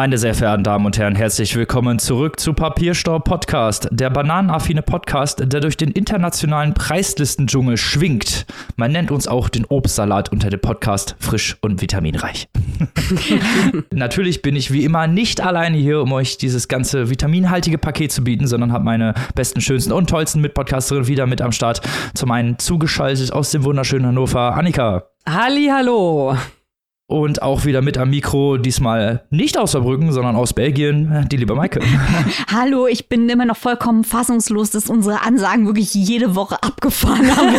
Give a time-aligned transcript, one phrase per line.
[0.00, 5.42] Meine sehr verehrten Damen und Herren, herzlich willkommen zurück zu Papierstau Podcast, der bananenaffine Podcast,
[5.44, 8.46] der durch den internationalen Preislistenendschungel schwingt.
[8.76, 12.48] Man nennt uns auch den Obstsalat unter dem Podcast frisch und vitaminreich.
[13.90, 18.24] Natürlich bin ich wie immer nicht alleine hier, um euch dieses ganze vitaminhaltige Paket zu
[18.24, 21.82] bieten, sondern habe meine besten, schönsten und tollsten Mitpodcasterinnen wieder mit am Start.
[22.14, 25.10] Zum einen zugeschaltet aus dem wunderschönen Hannover, Annika.
[25.26, 26.38] Halli, hallo.
[27.10, 31.56] Und auch wieder mit am Mikro, diesmal nicht aus Saarbrücken, sondern aus Belgien, die liebe
[31.56, 31.80] Maike.
[32.52, 37.56] Hallo, ich bin immer noch vollkommen fassungslos, dass unsere Ansagen wirklich jede Woche abgefahren haben.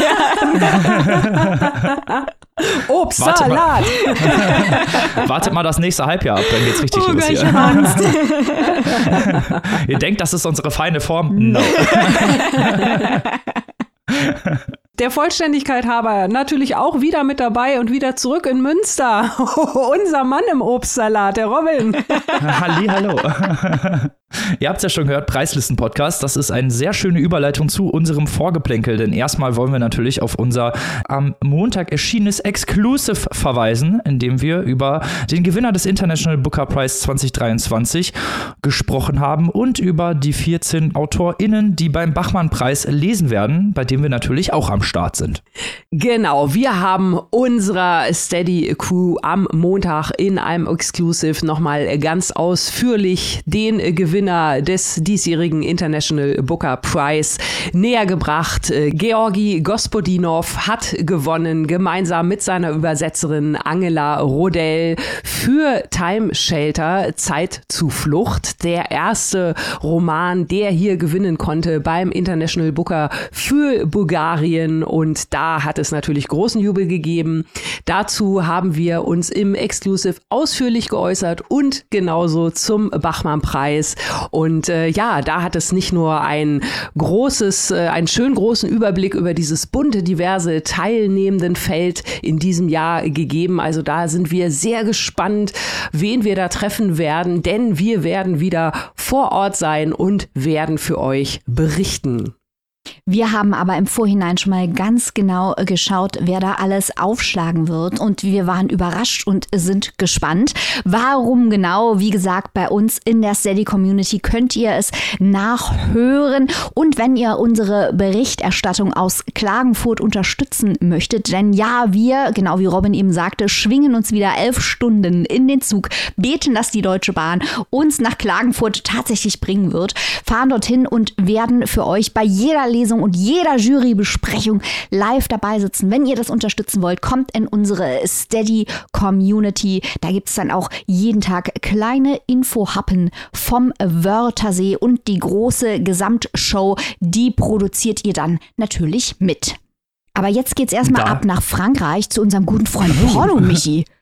[2.87, 3.81] Obst, Wartet Salat.
[3.81, 3.83] Mal,
[5.27, 7.53] wartet mal das nächste Halbjahr ab, dann geht's richtig oh, los hier.
[7.53, 7.97] Angst.
[9.89, 11.51] Ihr denkt, das ist unsere feine Form?
[11.51, 11.59] No.
[15.01, 19.31] Der Vollständigkeit halber natürlich auch wieder mit dabei und wieder zurück in Münster.
[19.39, 21.97] Unser Mann im Obstsalat, der Robin.
[22.29, 23.19] Halli, hallo.
[24.59, 26.23] Ihr habt es ja schon gehört, Preislisten-Podcast.
[26.23, 30.35] Das ist eine sehr schöne Überleitung zu unserem Vorgeplänkel, denn erstmal wollen wir natürlich auf
[30.35, 30.73] unser
[31.07, 36.99] am Montag erschienenes Exclusive verweisen, in dem wir über den Gewinner des International Booker Prize
[36.99, 38.13] 2023
[38.61, 44.09] gesprochen haben und über die 14 AutorInnen, die beim Bachmann-Preis lesen werden, bei dem wir
[44.09, 45.43] natürlich auch am Start sind.
[45.91, 53.95] Genau, wir haben unserer Steady Crew am Montag in einem Exclusive nochmal ganz ausführlich den
[53.95, 57.39] Gewinner Gewinner des diesjährigen International Booker Prize
[57.73, 58.69] näher gebracht.
[58.69, 68.63] Äh, Georgi Gospodinov hat gewonnen, gemeinsam mit seiner Übersetzerin Angela Rodell für Time Shelter, Zeitzuflucht.
[68.63, 74.83] Der erste Roman, der hier gewinnen konnte beim International Booker für Bulgarien.
[74.83, 77.47] Und da hat es natürlich großen Jubel gegeben.
[77.85, 83.95] Dazu haben wir uns im Exclusive ausführlich geäußert und genauso zum Bachmann-Preis.
[84.31, 86.61] Und äh, ja, da hat es nicht nur ein
[86.97, 93.03] großes, äh, einen schön großen Überblick über dieses bunte, diverse teilnehmenden Feld in diesem Jahr
[93.09, 93.59] gegeben.
[93.59, 95.53] Also da sind wir sehr gespannt,
[95.91, 100.99] wen wir da treffen werden, denn wir werden wieder vor Ort sein und werden für
[100.99, 102.33] euch berichten.
[103.05, 107.67] Wir haben aber im Vorhinein schon mal ganz genau äh, geschaut, wer da alles aufschlagen
[107.67, 107.99] wird.
[107.99, 110.53] Und wir waren überrascht und sind gespannt.
[110.83, 111.99] Warum genau?
[111.99, 116.47] Wie gesagt, bei uns in der Steady Community könnt ihr es nachhören.
[116.73, 122.93] Und wenn ihr unsere Berichterstattung aus Klagenfurt unterstützen möchtet, denn ja, wir, genau wie Robin
[122.93, 127.43] eben sagte, schwingen uns wieder elf Stunden in den Zug, beten, dass die Deutsche Bahn
[127.69, 129.93] uns nach Klagenfurt tatsächlich bringen wird,
[130.25, 135.91] fahren dorthin und werden für euch bei jeder Lesung und jeder Jurybesprechung live dabei sitzen.
[135.91, 139.81] Wenn ihr das unterstützen wollt, kommt in unsere Steady Community.
[140.01, 146.77] Da gibt es dann auch jeden Tag kleine Infohappen vom Wörthersee und die große Gesamtshow,
[146.99, 149.55] die produziert ihr dann natürlich mit.
[150.13, 153.85] Aber jetzt geht's erstmal ab nach Frankreich zu unserem guten Freund Porno Michi.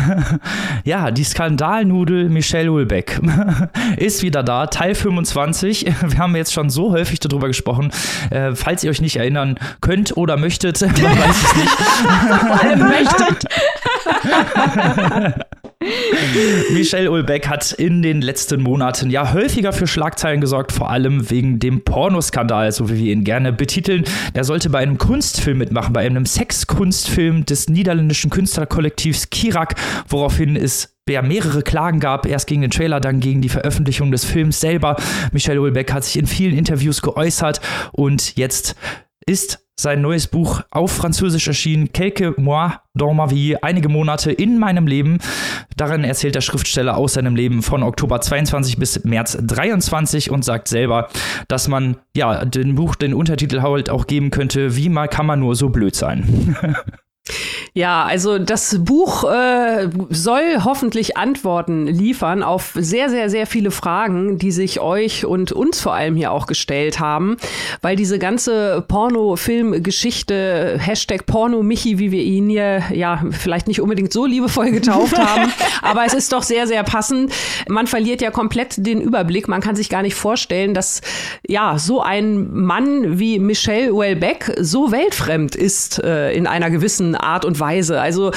[0.84, 3.20] ja, die Skandalnudel Michelle Ulbeck
[3.96, 5.86] ist wieder da, Teil 25.
[6.06, 7.90] Wir haben jetzt schon so häufig darüber gesprochen.
[8.30, 11.70] Äh, falls ihr euch nicht erinnern könnt oder möchtet, man weiß es nicht.
[11.70, 13.46] Vor allem möchtet.
[16.72, 21.58] Michelle Ulbeck hat in den letzten Monaten ja häufiger für Schlagzeilen gesorgt, vor allem wegen
[21.58, 24.04] dem Pornoskandal, so wie wir ihn gerne betiteln.
[24.34, 29.74] Er sollte bei einem Kunstfilm mitmachen, bei einem Sexkunstfilm des niederländischen Künstlerkollektivs Kirak,
[30.08, 34.24] woraufhin es ja mehrere Klagen gab, erst gegen den Trailer, dann gegen die Veröffentlichung des
[34.24, 34.96] Films selber.
[35.32, 37.60] Michelle Ulbeck hat sich in vielen Interviews geäußert
[37.92, 38.76] und jetzt
[39.26, 44.58] ist sein neues Buch auf Französisch erschienen, Quelques mois dans ma vie, einige Monate in
[44.58, 45.18] meinem Leben.
[45.76, 50.68] Darin erzählt der Schriftsteller aus seinem Leben von Oktober 22 bis März 23 und sagt
[50.68, 51.08] selber,
[51.48, 55.40] dass man ja dem Buch den Untertitel halt auch geben könnte, wie mal kann man
[55.40, 56.56] nur so blöd sein.
[57.74, 64.36] Ja, also das Buch äh, soll hoffentlich Antworten liefern auf sehr, sehr, sehr viele Fragen,
[64.36, 67.38] die sich euch und uns vor allem hier auch gestellt haben,
[67.80, 74.26] weil diese ganze Porno-Film-Geschichte, Hashtag Porno-Michi, wie wir ihn hier ja vielleicht nicht unbedingt so
[74.26, 77.32] liebevoll getauft haben, aber es ist doch sehr, sehr passend.
[77.68, 79.48] Man verliert ja komplett den Überblick.
[79.48, 81.00] Man kann sich gar nicht vorstellen, dass
[81.48, 87.44] ja so ein Mann wie Michelle Welbeck so weltfremd ist äh, in einer gewissen Art
[87.44, 88.00] und Weise.
[88.00, 88.32] Also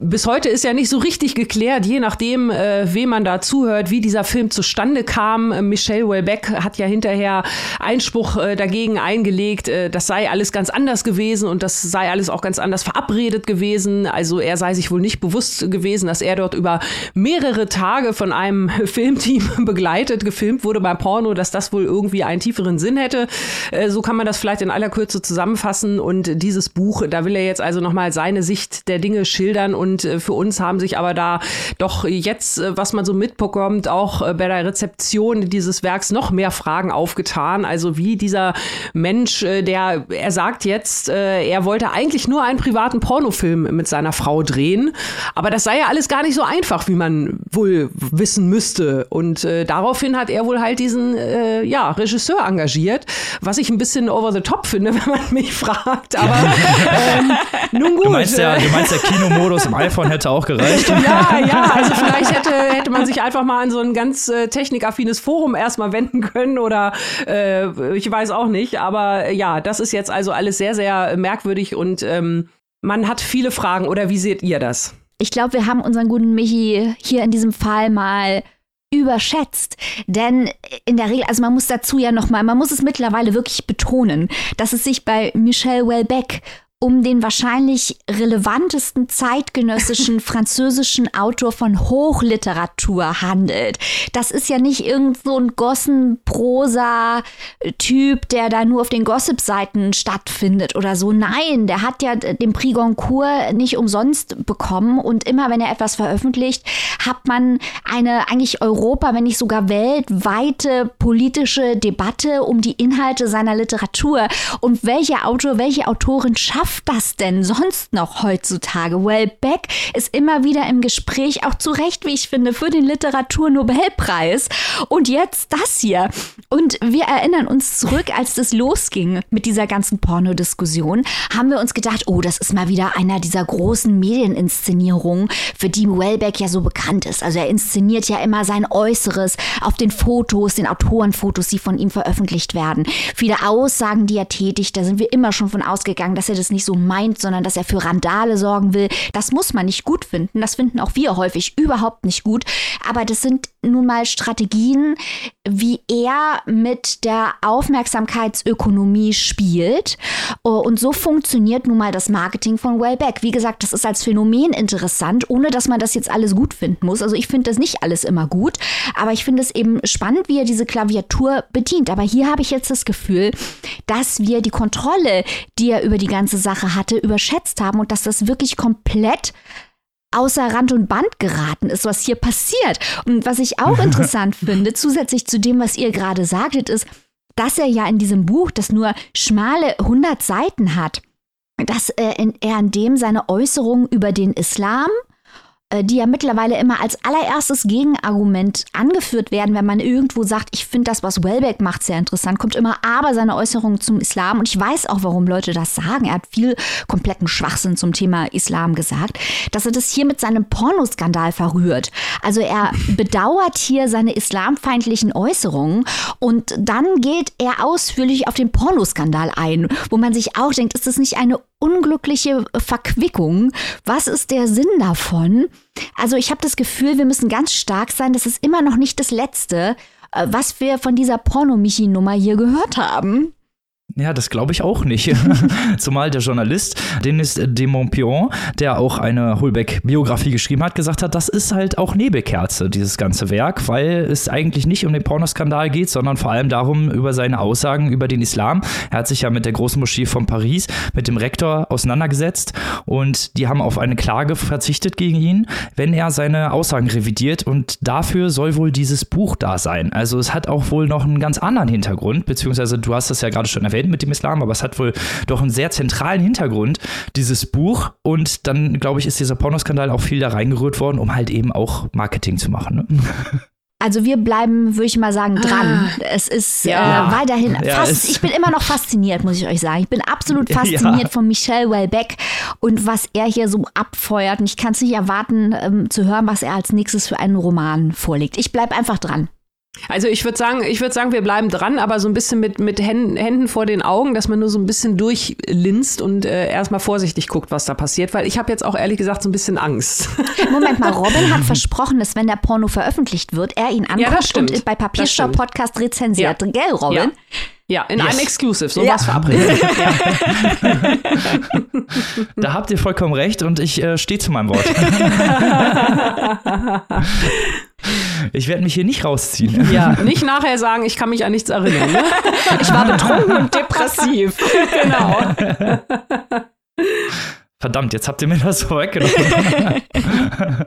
[0.00, 3.90] bis heute ist ja nicht so richtig geklärt, je nachdem, äh, wem man da zuhört,
[3.90, 5.68] wie dieser Film zustande kam.
[5.68, 7.42] Michelle Welbeck hat ja hinterher
[7.80, 12.30] Einspruch äh, dagegen eingelegt, äh, das sei alles ganz anders gewesen und das sei alles
[12.30, 14.06] auch ganz anders verabredet gewesen.
[14.06, 16.80] Also er sei sich wohl nicht bewusst gewesen, dass er dort über
[17.14, 22.40] mehrere Tage von einem Filmteam begleitet, gefilmt wurde beim Porno, dass das wohl irgendwie einen
[22.40, 23.26] tieferen Sinn hätte.
[23.70, 26.00] Äh, so kann man das vielleicht in aller Kürze zusammenfassen.
[26.00, 29.76] Und dieses Buch, da will er jetzt also nochmal seine Sicht der Dinge schildern.
[29.76, 31.38] Und äh, für uns haben sich aber da
[31.78, 36.50] doch jetzt, äh, was man so mitbekommt, auch bei der Rezeption dieses Werks noch mehr
[36.50, 37.64] Fragen aufgetan.
[37.64, 38.54] Also wie dieser
[38.92, 44.42] Mensch, der, er sagt jetzt, er wollte eigentlich nur einen privaten Pornofilm mit seiner Frau
[44.42, 44.92] drehen.
[45.34, 49.06] Aber das sei ja alles gar nicht so einfach, wie man wohl wissen müsste.
[49.10, 53.06] Und äh, daraufhin hat er wohl halt diesen äh, ja, Regisseur engagiert,
[53.40, 56.16] was ich ein bisschen over the top finde, wenn man mich fragt.
[56.16, 56.36] Aber
[57.18, 57.32] ähm,
[57.72, 58.07] nun gut.
[58.08, 60.88] Du meinst, der, du meinst, der Kinomodus im iPhone hätte auch gereicht?
[60.88, 64.48] Ja, ja, also vielleicht hätte, hätte man sich einfach mal an so ein ganz äh,
[64.48, 66.92] technikaffines Forum erstmal wenden können oder
[67.26, 68.80] äh, ich weiß auch nicht.
[68.80, 72.48] Aber ja, das ist jetzt also alles sehr, sehr merkwürdig und ähm,
[72.80, 73.86] man hat viele Fragen.
[73.86, 74.94] Oder wie seht ihr das?
[75.18, 78.42] Ich glaube, wir haben unseren guten Michi hier in diesem Fall mal
[78.92, 79.76] überschätzt.
[80.06, 80.50] Denn
[80.84, 84.28] in der Regel, also man muss dazu ja nochmal, man muss es mittlerweile wirklich betonen,
[84.56, 86.40] dass es sich bei Michel Welbeck
[86.80, 93.80] um den wahrscheinlich relevantesten zeitgenössischen französischen Autor von Hochliteratur handelt.
[94.12, 100.76] Das ist ja nicht irgend so ein Gossenprosa-Typ, der da nur auf den Gossip-Seiten stattfindet
[100.76, 101.10] oder so.
[101.10, 105.96] Nein, der hat ja den Prix Goncourt nicht umsonst bekommen und immer wenn er etwas
[105.96, 106.64] veröffentlicht,
[107.04, 113.56] hat man eine eigentlich Europa, wenn nicht sogar weltweite politische Debatte um die Inhalte seiner
[113.56, 114.28] Literatur
[114.60, 119.02] und welcher Autor, welche Autorin schafft schafft das denn sonst noch heutzutage?
[119.02, 122.84] Well, Beck ist immer wieder im Gespräch, auch zu Recht, wie ich finde, für den
[122.84, 124.48] Literaturnobelpreis.
[124.88, 126.10] Und jetzt das hier.
[126.50, 131.04] Und wir erinnern uns zurück, als das losging mit dieser ganzen Pornodiskussion,
[131.34, 135.88] haben wir uns gedacht, oh, das ist mal wieder einer dieser großen Medieninszenierungen, für die
[135.88, 137.22] Wellbeck ja so bekannt ist.
[137.22, 141.90] Also er inszeniert ja immer sein Äußeres auf den Fotos, den Autorenfotos, die von ihm
[141.90, 142.84] veröffentlicht werden.
[143.14, 146.50] Viele Aussagen, die er tätigt, da sind wir immer schon von ausgegangen, dass er das
[146.50, 148.88] nicht nicht so meint, sondern dass er für Randale sorgen will.
[149.12, 150.40] Das muss man nicht gut finden.
[150.40, 152.44] Das finden auch wir häufig überhaupt nicht gut.
[152.86, 154.94] Aber das sind nun mal Strategien,
[155.48, 159.98] wie er mit der Aufmerksamkeitsökonomie spielt.
[160.42, 163.22] Und so funktioniert nun mal das Marketing von Wellbeck.
[163.22, 166.86] Wie gesagt, das ist als Phänomen interessant, ohne dass man das jetzt alles gut finden
[166.86, 167.02] muss.
[167.02, 168.58] Also ich finde das nicht alles immer gut,
[168.94, 171.90] aber ich finde es eben spannend, wie er diese Klaviatur bedient.
[171.90, 173.32] Aber hier habe ich jetzt das Gefühl,
[173.86, 175.24] dass wir die Kontrolle,
[175.58, 179.32] die er über die ganze Sache hatte, überschätzt haben und dass das wirklich komplett
[180.10, 182.78] außer Rand und Band geraten ist, was hier passiert.
[183.06, 186.86] Und was ich auch interessant finde, zusätzlich zu dem, was ihr gerade sagtet, ist,
[187.36, 191.02] dass er ja in diesem Buch, das nur schmale 100 Seiten hat,
[191.56, 195.07] dass er in, er in dem seine Äußerungen über den Islam äh,
[195.82, 200.90] die ja mittlerweile immer als allererstes Gegenargument angeführt werden, wenn man irgendwo sagt, ich finde
[200.90, 204.38] das, was Wellbeck macht, sehr interessant, kommt immer aber seine Äußerungen zum Islam.
[204.38, 206.06] Und ich weiß auch, warum Leute das sagen.
[206.06, 206.56] Er hat viel
[206.86, 209.18] kompletten Schwachsinn zum Thema Islam gesagt,
[209.52, 211.90] dass er das hier mit seinem Pornoskandal verrührt.
[212.22, 215.84] Also er bedauert hier seine islamfeindlichen Äußerungen
[216.18, 220.86] und dann geht er ausführlich auf den Pornoskandal ein, wo man sich auch denkt, ist
[220.86, 223.52] das nicht eine unglückliche Verquickung.
[223.84, 225.48] Was ist der Sinn davon?
[225.96, 228.12] Also ich habe das Gefühl, wir müssen ganz stark sein.
[228.12, 229.76] Das ist immer noch nicht das Letzte,
[230.12, 233.34] äh, was wir von dieser Pornomichi-Nummer hier gehört haben.
[234.00, 235.12] Ja, das glaube ich auch nicht.
[235.78, 241.28] Zumal der Journalist, Denis de Montpion, der auch eine Holbeck-Biografie geschrieben hat, gesagt hat, das
[241.28, 245.90] ist halt auch Nebelkerze, dieses ganze Werk, weil es eigentlich nicht um den Pornoskandal geht,
[245.90, 248.60] sondern vor allem darum, über seine Aussagen über den Islam.
[248.92, 252.52] Er hat sich ja mit der großen Moschee von Paris, mit dem Rektor auseinandergesetzt
[252.84, 257.78] und die haben auf eine Klage verzichtet gegen ihn, wenn er seine Aussagen revidiert und
[257.80, 259.92] dafür soll wohl dieses Buch da sein.
[259.92, 263.30] Also es hat auch wohl noch einen ganz anderen Hintergrund, beziehungsweise du hast das ja
[263.30, 264.92] gerade schon erwähnt, mit dem Islam, aber es hat wohl
[265.26, 266.78] doch einen sehr zentralen Hintergrund,
[267.16, 267.92] dieses Buch.
[268.02, 271.52] Und dann, glaube ich, ist dieser Pornoskandal auch viel da reingerührt worden, um halt eben
[271.52, 272.76] auch Marketing zu machen.
[272.76, 272.86] Ne?
[273.80, 275.88] Also wir bleiben, würde ich mal sagen, dran.
[275.88, 276.04] Ah.
[276.10, 277.08] Es ist ja.
[277.08, 279.82] äh, weiterhin ja, fast, ich bin immer noch fasziniert, muss ich euch sagen.
[279.82, 281.08] Ich bin absolut fasziniert ja.
[281.08, 282.16] von Michel Welbeck
[282.58, 284.40] und was er hier so abfeuert.
[284.40, 287.36] Und ich kann es nicht erwarten, ähm, zu hören, was er als nächstes für einen
[287.36, 288.36] Roman vorlegt.
[288.36, 289.28] Ich bleibe einfach dran.
[289.88, 292.58] Also ich würde sagen, ich würde sagen, wir bleiben dran, aber so ein bisschen mit,
[292.58, 296.50] mit Händen, Händen vor den Augen, dass man nur so ein bisschen durchlinst und äh,
[296.50, 299.32] erstmal vorsichtig guckt, was da passiert, weil ich habe jetzt auch ehrlich gesagt so ein
[299.32, 300.08] bisschen Angst.
[300.50, 304.40] Moment mal, Robin hat versprochen, dass wenn der Porno veröffentlicht wird, er ihn anguckt ja,
[304.40, 306.42] und bei Papierstau Podcast rezensiert.
[306.42, 306.48] Ja.
[306.48, 306.96] Gell, Robin?
[306.96, 307.10] Ja.
[307.70, 308.08] Ja, in yes.
[308.08, 308.92] einem Exclusive, so ja.
[308.92, 309.60] war's verabredet.
[312.36, 314.64] da habt ihr vollkommen recht und ich äh, stehe zu meinem Wort.
[318.32, 319.72] Ich werde mich hier nicht rausziehen.
[319.72, 321.92] Ja, nicht nachher sagen, ich kann mich an nichts erinnern.
[321.92, 322.04] Ne?
[322.60, 324.36] Ich war betrunken und depressiv.
[324.82, 325.34] genau.
[327.60, 329.12] Verdammt, jetzt habt ihr mir das vorweggenommen.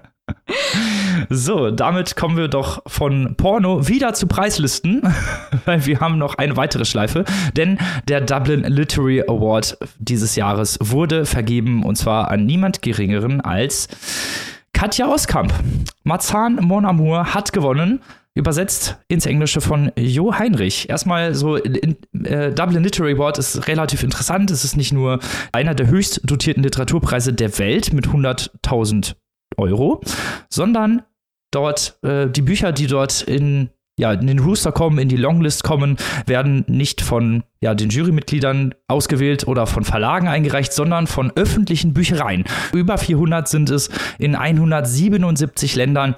[1.29, 5.01] so, damit kommen wir doch von Porno wieder zu Preislisten,
[5.65, 7.23] weil wir haben noch eine weitere Schleife,
[7.55, 7.77] denn
[8.09, 13.87] der Dublin Literary Award dieses Jahres wurde vergeben und zwar an niemand geringeren als
[14.81, 15.53] Katja Oskamp.
[16.03, 18.01] Marzahn Mon Amour hat gewonnen.
[18.33, 20.89] Übersetzt ins Englische von Jo Heinrich.
[20.89, 24.49] Erstmal so, in, äh, Dublin Literary Award ist relativ interessant.
[24.49, 25.19] Es ist nicht nur
[25.51, 29.13] einer der höchst dotierten Literaturpreise der Welt mit 100.000
[29.57, 30.01] Euro,
[30.49, 31.03] sondern
[31.51, 35.63] dort äh, die Bücher, die dort in ja, in den Rooster kommen, in die Longlist
[35.63, 41.93] kommen, werden nicht von ja, den Jurymitgliedern ausgewählt oder von Verlagen eingereicht, sondern von öffentlichen
[41.93, 42.45] Büchereien.
[42.73, 46.15] Über 400 sind es in 177 Ländern,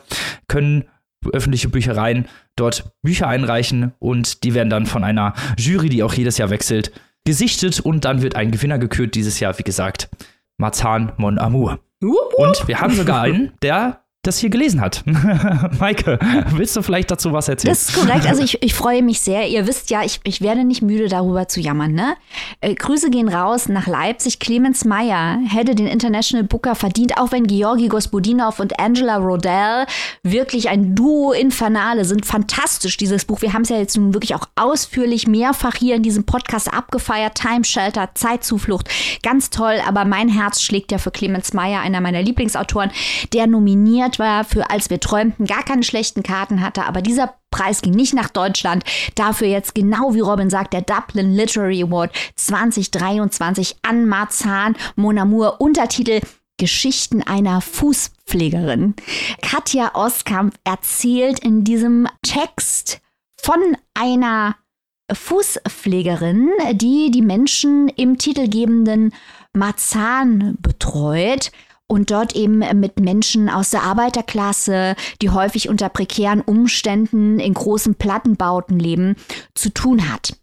[0.48, 0.86] können
[1.32, 2.26] öffentliche Büchereien
[2.56, 6.92] dort Bücher einreichen und die werden dann von einer Jury, die auch jedes Jahr wechselt,
[7.26, 9.16] gesichtet und dann wird ein Gewinner gekürt.
[9.16, 10.10] Dieses Jahr, wie gesagt,
[10.58, 11.80] Marzahn Mon Amour.
[12.02, 15.04] Und wir haben sogar einen, der das hier gelesen hat.
[15.80, 16.18] Maike,
[16.52, 17.74] willst du vielleicht dazu was erzählen?
[17.74, 18.26] Das ist korrekt.
[18.26, 19.50] Also ich, ich freue mich sehr.
[19.50, 21.92] Ihr wisst ja, ich, ich werde nicht müde, darüber zu jammern.
[21.92, 22.16] Ne?
[22.62, 24.40] Äh, Grüße gehen raus nach Leipzig.
[24.40, 29.86] Clemens Meyer hätte den International Booker verdient, auch wenn Georgi Gospodinov und Angela Rodell
[30.24, 32.26] wirklich ein Duo Infernale sind.
[32.26, 33.42] Fantastisch, dieses Buch.
[33.42, 37.36] Wir haben es ja jetzt nun wirklich auch ausführlich mehrfach hier in diesem Podcast abgefeiert.
[37.36, 38.88] Time Shelter, Zeitzuflucht.
[39.22, 39.82] Ganz toll.
[39.86, 42.90] Aber mein Herz schlägt ja für Clemens Meyer, einer meiner Lieblingsautoren,
[43.34, 47.36] der nominiert nominiert war für Als wir träumten, gar keine schlechten Karten hatte, aber dieser
[47.52, 48.84] Preis ging nicht nach Deutschland.
[49.16, 55.62] Dafür jetzt genau wie Robin sagt, der Dublin Literary Award 2023 an Marzahn Mon Amour
[55.62, 56.22] Untertitel
[56.58, 58.96] Geschichten einer Fußpflegerin.
[59.42, 63.02] Katja Oskamp erzählt in diesem Text
[63.42, 63.58] von
[63.94, 64.56] einer
[65.12, 69.14] Fußpflegerin, die die Menschen im titelgebenden
[69.54, 71.52] Marzahn betreut
[71.88, 77.96] und dort eben mit Menschen aus der Arbeiterklasse, die häufig unter prekären Umständen in großen
[77.96, 79.16] Plattenbauten leben,
[79.54, 80.36] zu tun hat.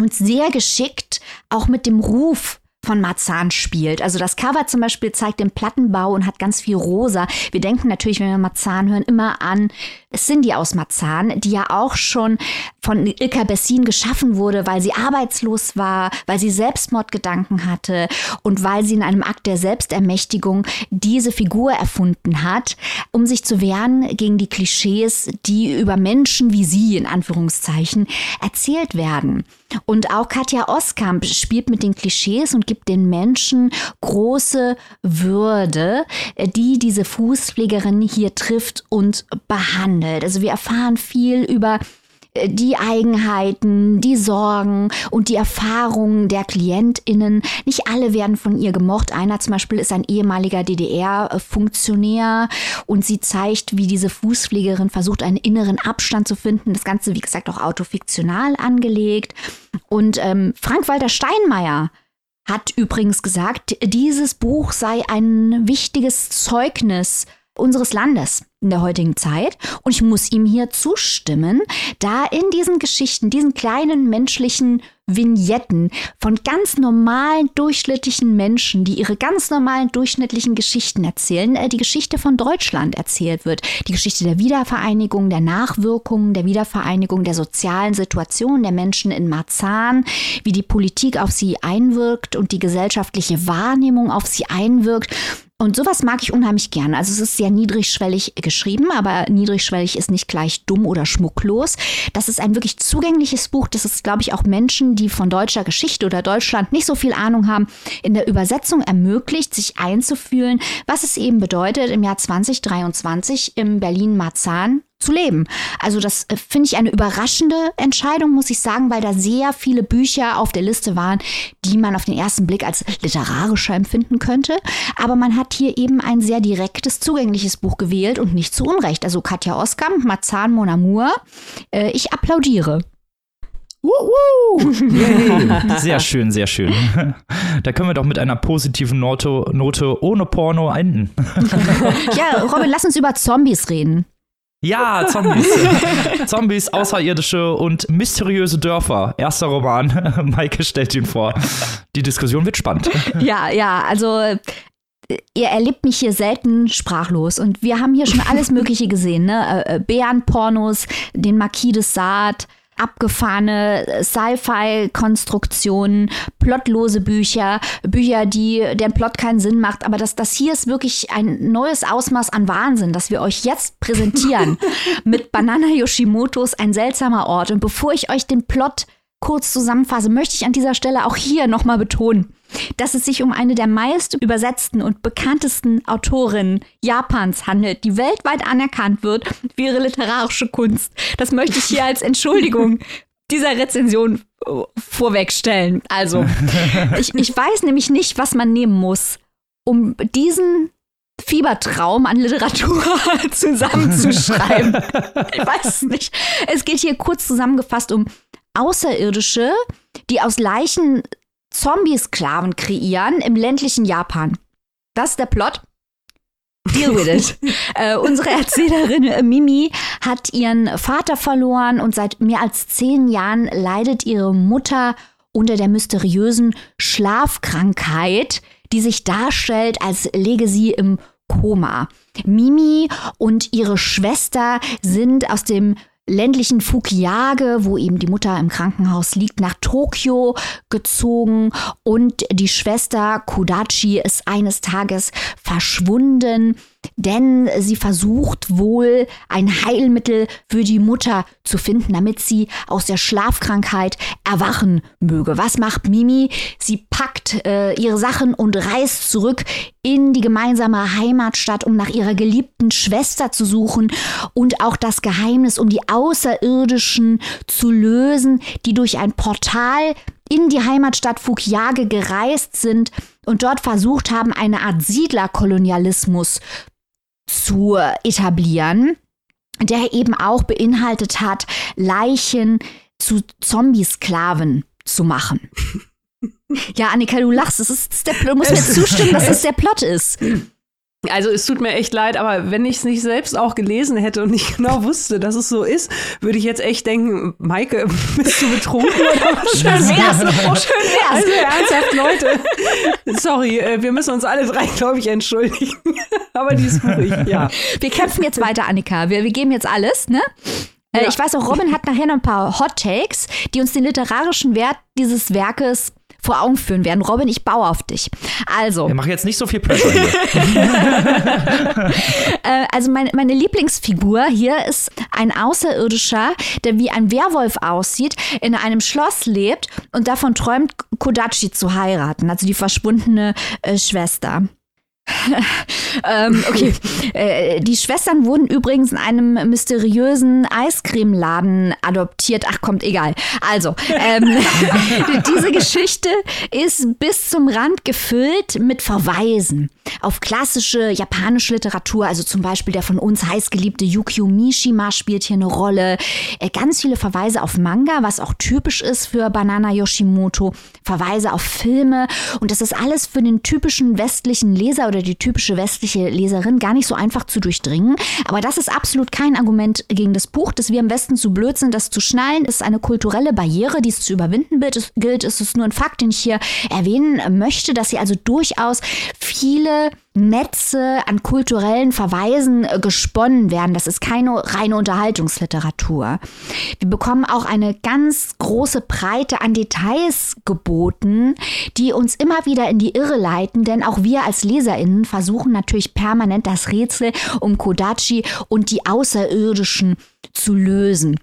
[0.00, 4.00] Und sehr geschickt auch mit dem Ruf von Marzahn spielt.
[4.00, 7.26] Also das Cover zum Beispiel zeigt den Plattenbau und hat ganz viel rosa.
[7.50, 9.68] Wir denken natürlich, wenn wir Marzahn hören, immer an
[10.16, 12.38] Cindy aus Marzahn, die ja auch schon
[12.82, 18.08] von Ilka Bessin geschaffen wurde, weil sie arbeitslos war, weil sie Selbstmordgedanken hatte
[18.42, 22.76] und weil sie in einem Akt der Selbstermächtigung diese Figur erfunden hat,
[23.10, 28.06] um sich zu wehren gegen die Klischees, die über Menschen wie sie in Anführungszeichen
[28.40, 29.44] erzählt werden.
[29.84, 33.70] Und auch Katja Oskamp spielt mit den Klischees und gibt den Menschen
[34.00, 36.04] große Würde,
[36.38, 40.24] die diese Fußpflegerin hier trifft und behandelt.
[40.24, 41.78] Also wir erfahren viel über
[42.46, 47.42] die Eigenheiten, die Sorgen und die Erfahrungen der KlientInnen.
[47.64, 49.12] Nicht alle werden von ihr gemocht.
[49.12, 52.48] Einer zum Beispiel ist ein ehemaliger DDR-Funktionär
[52.86, 56.72] und sie zeigt, wie diese Fußpflegerin versucht, einen inneren Abstand zu finden.
[56.72, 59.34] Das Ganze, wie gesagt, auch autofiktional angelegt.
[59.88, 61.90] Und ähm, Frank-Walter Steinmeier
[62.48, 67.26] hat übrigens gesagt, dieses Buch sei ein wichtiges Zeugnis
[67.58, 69.56] unseres Landes in der heutigen Zeit.
[69.82, 71.62] Und ich muss ihm hier zustimmen,
[71.98, 79.16] da in diesen Geschichten, diesen kleinen menschlichen Vignetten von ganz normalen, durchschnittlichen Menschen, die ihre
[79.16, 83.62] ganz normalen, durchschnittlichen Geschichten erzählen, äh, die Geschichte von Deutschland erzählt wird.
[83.86, 90.04] Die Geschichte der Wiedervereinigung, der Nachwirkungen, der Wiedervereinigung, der sozialen Situation der Menschen in Marzahn,
[90.44, 95.14] wie die Politik auf sie einwirkt und die gesellschaftliche Wahrnehmung auf sie einwirkt.
[95.60, 96.96] Und sowas mag ich unheimlich gerne.
[96.96, 101.74] Also es ist sehr niedrigschwellig geschrieben, aber niedrigschwellig ist nicht gleich dumm oder schmucklos.
[102.12, 103.66] Das ist ein wirklich zugängliches Buch.
[103.66, 107.12] Das ist, glaube ich, auch Menschen, die von deutscher Geschichte oder Deutschland nicht so viel
[107.12, 107.66] Ahnung haben,
[108.04, 114.82] in der Übersetzung ermöglicht, sich einzufühlen, was es eben bedeutet, im Jahr 2023 im Berlin-Marzahn
[114.98, 115.44] zu leben.
[115.80, 119.82] Also das äh, finde ich eine überraschende Entscheidung, muss ich sagen, weil da sehr viele
[119.82, 121.18] Bücher auf der Liste waren,
[121.64, 124.56] die man auf den ersten Blick als literarischer empfinden könnte.
[124.96, 129.04] Aber man hat hier eben ein sehr direktes, zugängliches Buch gewählt und nicht zu Unrecht.
[129.04, 131.12] Also Katja Oskam, Marzahn Mon Amour,
[131.70, 132.80] äh, ich applaudiere.
[135.78, 136.72] sehr schön, sehr schön.
[137.62, 141.10] Da können wir doch mit einer positiven Note, Note ohne Porno enden.
[142.16, 144.04] Ja, Robin, lass uns über Zombies reden.
[144.60, 145.46] Ja, Zombies.
[146.26, 149.14] Zombies, Außerirdische und mysteriöse Dörfer.
[149.16, 150.32] Erster Roman.
[150.36, 151.32] Maike stellt ihn vor.
[151.94, 152.90] Die Diskussion wird spannend.
[153.20, 154.38] Ja, ja, also äh,
[155.34, 159.64] ihr erlebt mich hier selten sprachlos und wir haben hier schon alles Mögliche gesehen, ne?
[159.64, 162.44] Äh, äh, Bärenpornos, den Marquis de Sade,
[162.78, 169.86] abgefahrene Sci-Fi-Konstruktionen, plotlose Bücher, Bücher, die deren Plot keinen Sinn macht.
[169.86, 173.80] Aber das, das hier ist wirklich ein neues Ausmaß an Wahnsinn, das wir euch jetzt
[173.80, 174.58] präsentieren.
[175.04, 177.50] Mit Banana Yoshimotos Ein seltsamer Ort.
[177.50, 178.86] Und bevor ich euch den Plot
[179.20, 182.32] kurz zusammenfasse, möchte ich an dieser Stelle auch hier nochmal betonen,
[182.76, 188.46] dass es sich um eine der meist übersetzten und bekanntesten Autorinnen Japans handelt, die weltweit
[188.46, 190.92] anerkannt wird für ihre literarische Kunst.
[191.16, 192.78] Das möchte ich hier als Entschuldigung
[193.30, 195.82] dieser Rezension äh, vorwegstellen.
[195.88, 196.24] Also,
[196.98, 199.18] ich, ich weiß nämlich nicht, was man nehmen muss,
[199.64, 200.70] um diesen
[201.20, 202.82] Fiebertraum an Literatur
[203.30, 204.74] zusammenzuschreiben.
[205.34, 206.14] ich weiß es nicht.
[206.46, 208.06] Es geht hier kurz zusammengefasst um
[208.54, 209.52] Außerirdische,
[210.10, 211.02] die aus Leichen
[211.58, 214.38] Zombie-Sklaven kreieren im ländlichen Japan.
[214.94, 215.62] Das ist der Plot.
[216.72, 217.38] Deal with it.
[217.74, 223.46] äh, unsere Erzählerin äh, Mimi hat ihren Vater verloren und seit mehr als zehn Jahren
[223.46, 224.94] leidet ihre Mutter
[225.32, 231.88] unter der mysteriösen Schlafkrankheit, die sich darstellt, als läge sie im Koma.
[232.24, 232.88] Mimi
[233.18, 235.74] und ihre Schwester sind aus dem
[236.08, 240.34] ländlichen Fukiage, wo eben die Mutter im Krankenhaus liegt, nach Tokio
[240.70, 241.50] gezogen.
[241.82, 245.12] Und die Schwester Kodachi ist eines Tages
[245.42, 246.56] verschwunden,
[246.96, 252.96] denn sie versucht wohl ein Heilmittel für die Mutter zu finden, damit sie aus der
[252.96, 253.96] Schlafkrankheit
[254.28, 255.38] erwachen möge.
[255.38, 256.30] Was macht Mimi?
[256.58, 259.44] Sie packt äh, ihre Sachen und reist zurück
[259.82, 263.92] in die gemeinsame Heimatstadt, um nach ihrer geliebten Schwester zu suchen
[264.34, 269.94] und auch das Geheimnis um die Außerirdischen zu lösen, die durch ein Portal
[270.28, 272.90] in die Heimatstadt Fukiage gereist sind
[273.28, 276.40] und dort versucht haben, eine Art Siedlerkolonialismus
[277.26, 278.96] zu etablieren,
[279.60, 282.58] der eben auch beinhaltet hat, Leichen
[282.98, 285.50] zu Zombie-Sklaven zu machen.
[286.76, 287.60] Ja, Annika, du lachst.
[287.60, 290.18] Das ist, der, du musst mir zustimmen, dass das der Plot ist.
[291.08, 294.20] Also es tut mir echt leid, aber wenn ich es nicht selbst auch gelesen hätte
[294.22, 298.42] und nicht genau wusste, dass es so ist, würde ich jetzt echt denken, Maike, bist
[298.42, 298.90] du betrunken?
[299.54, 300.24] Schön wär's.
[300.44, 301.10] Oh, schön wär's.
[301.12, 302.40] Also ernsthaft, Leute.
[303.20, 305.76] Sorry, äh, wir müssen uns alle drei, glaube ich, entschuldigen.
[306.34, 307.48] aber die ist ruhig, ja.
[307.78, 309.08] Wir kämpfen jetzt weiter, Annika.
[309.08, 310.20] Wir, wir geben jetzt alles, ne?
[310.92, 311.08] Äh, Ja.
[311.08, 314.56] Ich weiß auch, Robin hat nachher noch ein paar Hot Takes, die uns den literarischen
[314.56, 315.92] Wert dieses Werkes
[316.28, 317.00] vor Augen führen werden.
[317.00, 318.10] Robin, ich baue auf dich.
[318.60, 320.08] Also, Wir machen jetzt nicht so viel Pressure hier.
[322.42, 326.32] Äh, also meine, meine Lieblingsfigur hier ist ein Außerirdischer,
[326.64, 332.30] der wie ein Werwolf aussieht, in einem Schloss lebt und davon träumt, Kodachi zu heiraten,
[332.30, 334.42] also die verschwundene äh, Schwester.
[336.04, 336.72] ähm, okay.
[337.14, 342.44] Äh, die Schwestern wurden übrigens in einem mysteriösen Eiscremeladen adoptiert.
[342.48, 343.14] Ach, kommt, egal.
[343.40, 344.24] Also, ähm,
[345.34, 346.08] diese Geschichte
[346.50, 352.06] ist bis zum Rand gefüllt mit Verweisen auf klassische japanische Literatur.
[352.06, 355.96] Also zum Beispiel der von uns heißgeliebte Yukio Mishima spielt hier eine Rolle.
[356.38, 360.52] Äh, ganz viele Verweise auf Manga, was auch typisch ist für Banana Yoshimoto.
[360.82, 362.06] Verweise auf Filme.
[362.40, 366.74] Und das ist alles für den typischen westlichen Leser oder die typische westliche Leserin gar
[366.74, 367.96] nicht so einfach zu durchdringen.
[368.26, 371.58] Aber das ist absolut kein Argument gegen das Buch, dass wir im Westen zu blöd
[371.58, 372.44] sind, das zu schnallen.
[372.44, 374.60] Das ist eine kulturelle Barriere, die es zu überwinden
[374.96, 375.24] gilt.
[375.24, 378.80] Es ist nur ein Fakt, den ich hier erwähnen möchte, dass sie also durchaus
[379.18, 383.74] viele Netze an kulturellen Verweisen äh, gesponnen werden.
[383.74, 386.18] Das ist keine reine Unterhaltungsliteratur.
[386.78, 391.34] Wir bekommen auch eine ganz große Breite an Details geboten,
[391.76, 395.94] die uns immer wieder in die Irre leiten, denn auch wir als LeserInnen versuchen natürlich
[395.94, 399.96] permanent das Rätsel um Kodachi und die Außerirdischen
[400.32, 401.18] zu lösen.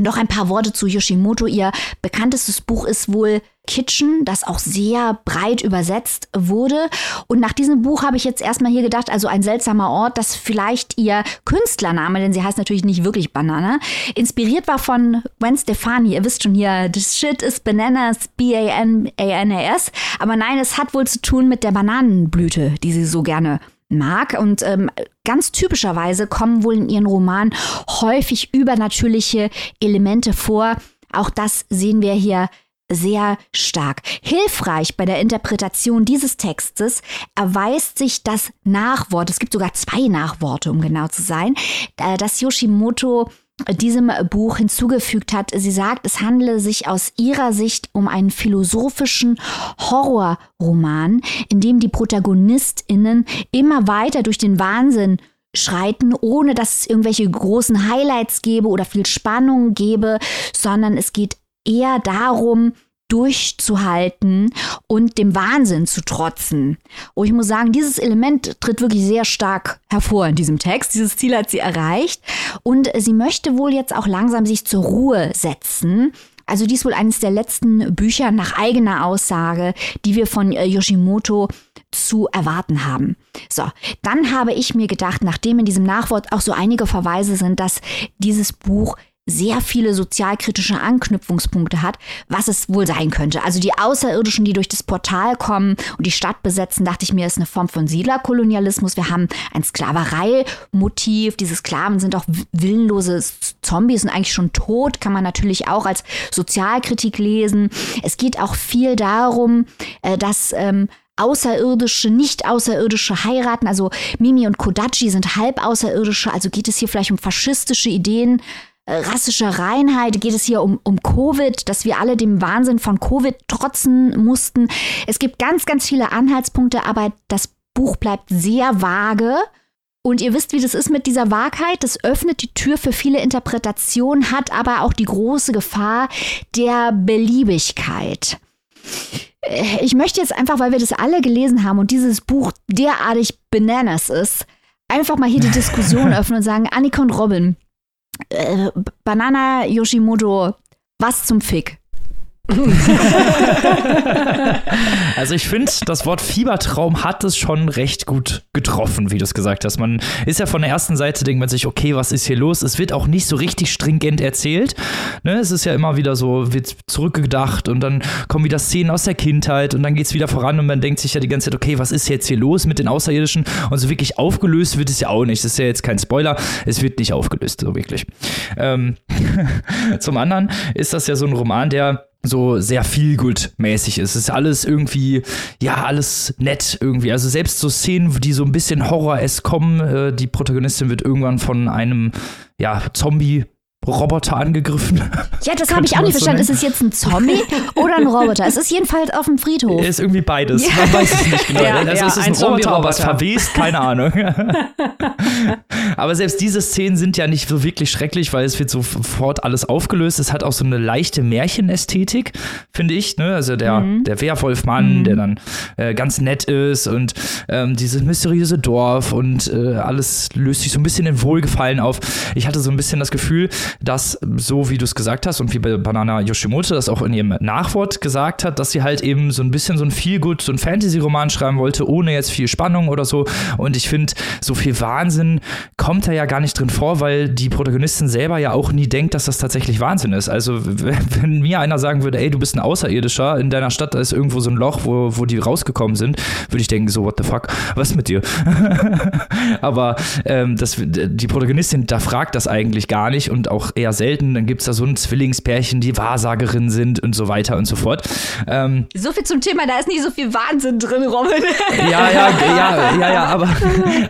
[0.00, 1.46] Noch ein paar Worte zu Yoshimoto.
[1.46, 1.72] Ihr
[2.02, 6.88] bekanntestes Buch ist wohl Kitchen, das auch sehr breit übersetzt wurde.
[7.28, 10.34] Und nach diesem Buch habe ich jetzt erstmal hier gedacht, also ein seltsamer Ort, dass
[10.34, 13.78] vielleicht ihr Künstlername, denn sie heißt natürlich nicht wirklich Banana,
[14.14, 16.14] inspiriert war von Gwen Stefani.
[16.14, 19.92] Ihr wisst schon hier, this shit is bananas, B-A-N-A-N-A-S.
[20.18, 24.34] Aber nein, es hat wohl zu tun mit der Bananenblüte, die sie so gerne mag.
[24.38, 24.90] Und ähm,
[25.24, 27.54] ganz typischerweise kommen wohl in ihren Romanen
[28.00, 30.76] häufig übernatürliche Elemente vor.
[31.12, 32.48] Auch das sehen wir hier
[32.90, 34.02] sehr stark.
[34.22, 37.02] Hilfreich bei der Interpretation dieses Textes
[37.34, 41.54] erweist sich das Nachwort, es gibt sogar zwei Nachworte, um genau zu sein,
[41.96, 43.30] äh, das Yoshimoto
[43.70, 45.50] diesem Buch hinzugefügt hat.
[45.54, 49.40] Sie sagt, es handele sich aus ihrer Sicht um einen philosophischen
[49.80, 55.18] Horrorroman, in dem die Protagonistinnen immer weiter durch den Wahnsinn
[55.54, 60.18] schreiten, ohne dass es irgendwelche großen Highlights gäbe oder viel Spannung gäbe,
[60.54, 61.36] sondern es geht
[61.68, 62.72] eher darum,
[63.08, 64.52] durchzuhalten
[64.86, 66.76] und dem Wahnsinn zu trotzen.
[67.14, 70.94] Und ich muss sagen, dieses Element tritt wirklich sehr stark hervor in diesem Text.
[70.94, 72.22] Dieses Ziel hat sie erreicht
[72.62, 76.12] und sie möchte wohl jetzt auch langsam sich zur Ruhe setzen.
[76.44, 79.74] Also dies wohl eines der letzten Bücher nach eigener Aussage,
[80.06, 81.48] die wir von äh, Yoshimoto
[81.90, 83.16] zu erwarten haben.
[83.50, 83.64] So,
[84.02, 87.80] dann habe ich mir gedacht, nachdem in diesem Nachwort auch so einige Verweise sind, dass
[88.18, 88.96] dieses Buch
[89.28, 93.44] sehr viele sozialkritische Anknüpfungspunkte hat, was es wohl sein könnte.
[93.44, 97.26] Also die Außerirdischen, die durch das Portal kommen und die Stadt besetzen, dachte ich mir,
[97.26, 98.96] ist eine Form von Siedlerkolonialismus.
[98.96, 101.36] Wir haben ein Sklaverei-Motiv.
[101.36, 103.22] Diese Sklaven sind auch willenlose
[103.62, 107.70] Zombies und eigentlich schon tot, kann man natürlich auch als Sozialkritik lesen.
[108.02, 109.66] Es geht auch viel darum,
[110.02, 110.88] äh, dass ähm,
[111.18, 113.66] Außerirdische, nicht Außerirdische heiraten.
[113.66, 116.32] Also Mimi und Kodachi sind halb Außerirdische.
[116.32, 118.40] Also geht es hier vielleicht um faschistische Ideen
[118.88, 123.36] rassischer Reinheit, geht es hier um, um Covid, dass wir alle dem Wahnsinn von Covid
[123.46, 124.68] trotzen mussten.
[125.06, 129.36] Es gibt ganz, ganz viele Anhaltspunkte, aber das Buch bleibt sehr vage.
[130.02, 131.82] Und ihr wisst, wie das ist mit dieser Wahrheit.
[131.82, 136.08] Das öffnet die Tür für viele Interpretationen, hat aber auch die große Gefahr
[136.56, 138.38] der Beliebigkeit.
[139.42, 143.38] Äh, ich möchte jetzt einfach, weil wir das alle gelesen haben und dieses Buch derartig
[143.50, 144.46] bananas ist,
[144.88, 147.56] einfach mal hier die Diskussion öffnen und sagen, Annika und Robin,
[148.30, 148.70] äh,
[149.04, 150.54] Banana Yoshimoto,
[150.98, 151.78] was zum Fick?
[155.16, 159.34] also ich finde, das Wort Fiebertraum hat es schon recht gut getroffen, wie du es
[159.34, 159.78] gesagt hast.
[159.78, 162.62] Man ist ja von der ersten Seite, denkt man sich, okay, was ist hier los?
[162.62, 164.74] Es wird auch nicht so richtig stringent erzählt.
[165.24, 165.34] Ne?
[165.34, 169.14] Es ist ja immer wieder so, wird zurückgedacht und dann kommen wieder Szenen aus der
[169.14, 171.54] Kindheit und dann geht es wieder voran und man denkt sich ja die ganze Zeit,
[171.54, 173.44] okay, was ist jetzt hier los mit den Außerirdischen?
[173.68, 175.44] Und so wirklich aufgelöst wird es ja auch nicht.
[175.44, 176.34] Das ist ja jetzt kein Spoiler,
[176.64, 178.06] es wird nicht aufgelöst, so wirklich.
[178.56, 178.96] Ähm,
[180.00, 184.10] zum anderen ist das ja so ein Roman, der so sehr feelgood-mäßig ist.
[184.10, 185.22] Es ist alles irgendwie,
[185.62, 187.12] ja, alles nett irgendwie.
[187.12, 191.38] Also selbst so Szenen, die so ein bisschen Horror-es kommen, äh, die Protagonistin wird irgendwann
[191.38, 192.12] von einem,
[192.58, 193.44] ja, Zombie
[193.86, 194.98] Roboter angegriffen.
[195.44, 196.42] Ja, das habe ich auch nicht verstanden.
[196.42, 197.40] So ist es jetzt ein Zombie
[197.74, 198.46] oder ein Roboter?
[198.46, 199.82] Es ist jedenfalls auf dem Friedhof.
[199.82, 200.66] Ist irgendwie beides.
[200.66, 200.74] Ja.
[200.76, 201.62] Man weiß es nicht genau.
[201.62, 203.54] Ja, also ja, ist es ein, ein Roboter, aber es verwest?
[203.54, 204.12] Keine Ahnung.
[205.96, 209.64] aber selbst diese Szenen sind ja nicht so wirklich schrecklich, weil es wird sofort alles
[209.64, 210.18] aufgelöst.
[210.18, 212.32] Es hat auch so eine leichte Märchenästhetik,
[212.72, 213.16] finde ich.
[213.16, 213.34] Ne?
[213.34, 214.04] Also der, mhm.
[214.04, 215.04] der Werwolfmann, mhm.
[215.04, 215.40] der dann
[215.76, 217.14] äh, ganz nett ist und
[217.48, 222.00] ähm, dieses mysteriöse Dorf und äh, alles löst sich so ein bisschen in Wohlgefallen auf.
[222.34, 223.48] Ich hatte so ein bisschen das Gefühl,
[223.80, 227.34] dass, so wie du es gesagt hast und wie Banana Yoshimoto das auch in ihrem
[227.40, 230.58] Nachwort gesagt hat, dass sie halt eben so ein bisschen so ein Feelgood, so ein
[230.58, 233.24] Fantasy-Roman schreiben wollte, ohne jetzt viel Spannung oder so.
[233.56, 235.40] Und ich finde, so viel Wahnsinn
[235.76, 239.14] kommt da ja gar nicht drin vor, weil die Protagonistin selber ja auch nie denkt,
[239.14, 240.28] dass das tatsächlich Wahnsinn ist.
[240.28, 244.00] Also, wenn mir einer sagen würde, ey, du bist ein Außerirdischer, in deiner Stadt da
[244.00, 247.14] ist irgendwo so ein Loch, wo, wo die rausgekommen sind, würde ich denken, so, what
[247.18, 248.22] the fuck, was mit dir?
[249.60, 254.34] Aber ähm, das, die Protagonistin, da fragt das eigentlich gar nicht und auch eher selten.
[254.34, 257.76] Dann gibt es da so ein Zwillingspärchen, die Wahrsagerinnen sind und so weiter und so
[257.76, 258.08] fort.
[258.46, 261.42] Ähm, so viel zum Thema, da ist nicht so viel Wahnsinn drin, Robin.
[261.90, 263.48] Ja, ja, ja, ja, ja, aber,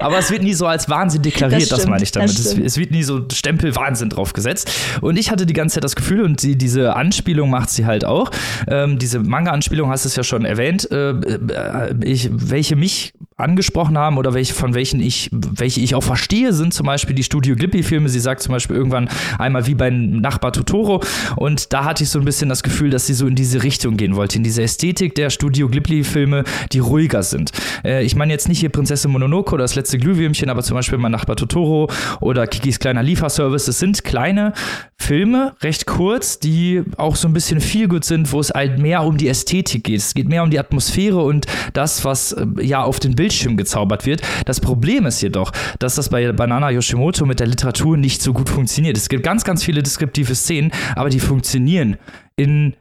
[0.01, 2.31] aber es wird nie so als Wahnsinn deklariert, das, stimmt, das meine ich damit.
[2.31, 4.71] Es, es, wird nie so Stempel Wahnsinn drauf gesetzt.
[5.01, 8.05] Und ich hatte die ganze Zeit das Gefühl, und die, diese Anspielung macht sie halt
[8.05, 8.31] auch.
[8.67, 13.97] Ähm, diese Manga-Anspielung hast du es ja schon erwähnt, äh, äh ich, welche mich angesprochen
[13.97, 17.55] haben oder welche, von welchen ich, welche ich auch verstehe, sind zum Beispiel die Studio
[17.55, 18.09] Ghibli-Filme.
[18.09, 21.03] Sie sagt zum Beispiel irgendwann einmal wie beim Nachbar Totoro.
[21.37, 23.97] Und da hatte ich so ein bisschen das Gefühl, dass sie so in diese Richtung
[23.97, 27.53] gehen wollte, in diese Ästhetik der Studio Ghibli-Filme, die ruhiger sind.
[27.85, 30.99] Äh, ich meine jetzt nicht hier Prinzessin Mononoke oder das letzte Glühwürmchen, aber zum Beispiel
[30.99, 31.89] mein Nachbar Totoro
[32.21, 33.67] oder Kikis kleiner Lieferservice.
[33.67, 34.53] Das sind kleine
[35.01, 39.05] Filme, recht kurz, die auch so ein bisschen viel gut sind, wo es halt mehr
[39.05, 40.01] um die Ästhetik geht.
[40.01, 44.07] Es geht mehr um die Atmosphäre und das, was äh, ja auf den Bildschirm gezaubert
[44.07, 44.23] wird.
[44.47, 48.49] Das Problem ist jedoch, dass das bei Banana Yoshimoto mit der Literatur nicht so gut
[48.49, 48.97] funktioniert.
[48.97, 51.99] Es gibt ganz, ganz viele deskriptive Szenen, aber die funktionieren
[52.37, 52.75] in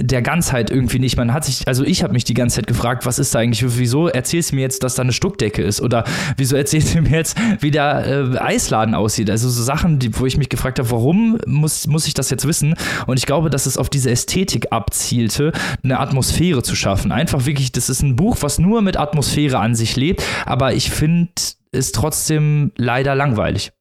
[0.00, 1.16] der Ganzheit irgendwie nicht.
[1.16, 3.64] Man hat sich, also ich habe mich die ganze Zeit gefragt, was ist da eigentlich,
[3.78, 5.80] wieso erzählst du mir jetzt, dass da eine Stuckdecke ist?
[5.80, 6.04] Oder
[6.36, 9.30] wieso erzählst du mir jetzt, wie der äh, Eisladen aussieht?
[9.30, 12.46] Also so Sachen, die, wo ich mich gefragt habe, warum muss, muss ich das jetzt
[12.46, 12.74] wissen?
[13.06, 15.52] Und ich glaube, dass es auf diese Ästhetik abzielte,
[15.82, 17.12] eine Atmosphäre zu schaffen.
[17.12, 20.90] Einfach wirklich, das ist ein Buch, was nur mit Atmosphäre an sich lebt, aber ich
[20.90, 21.32] finde
[21.72, 23.72] es trotzdem leider langweilig.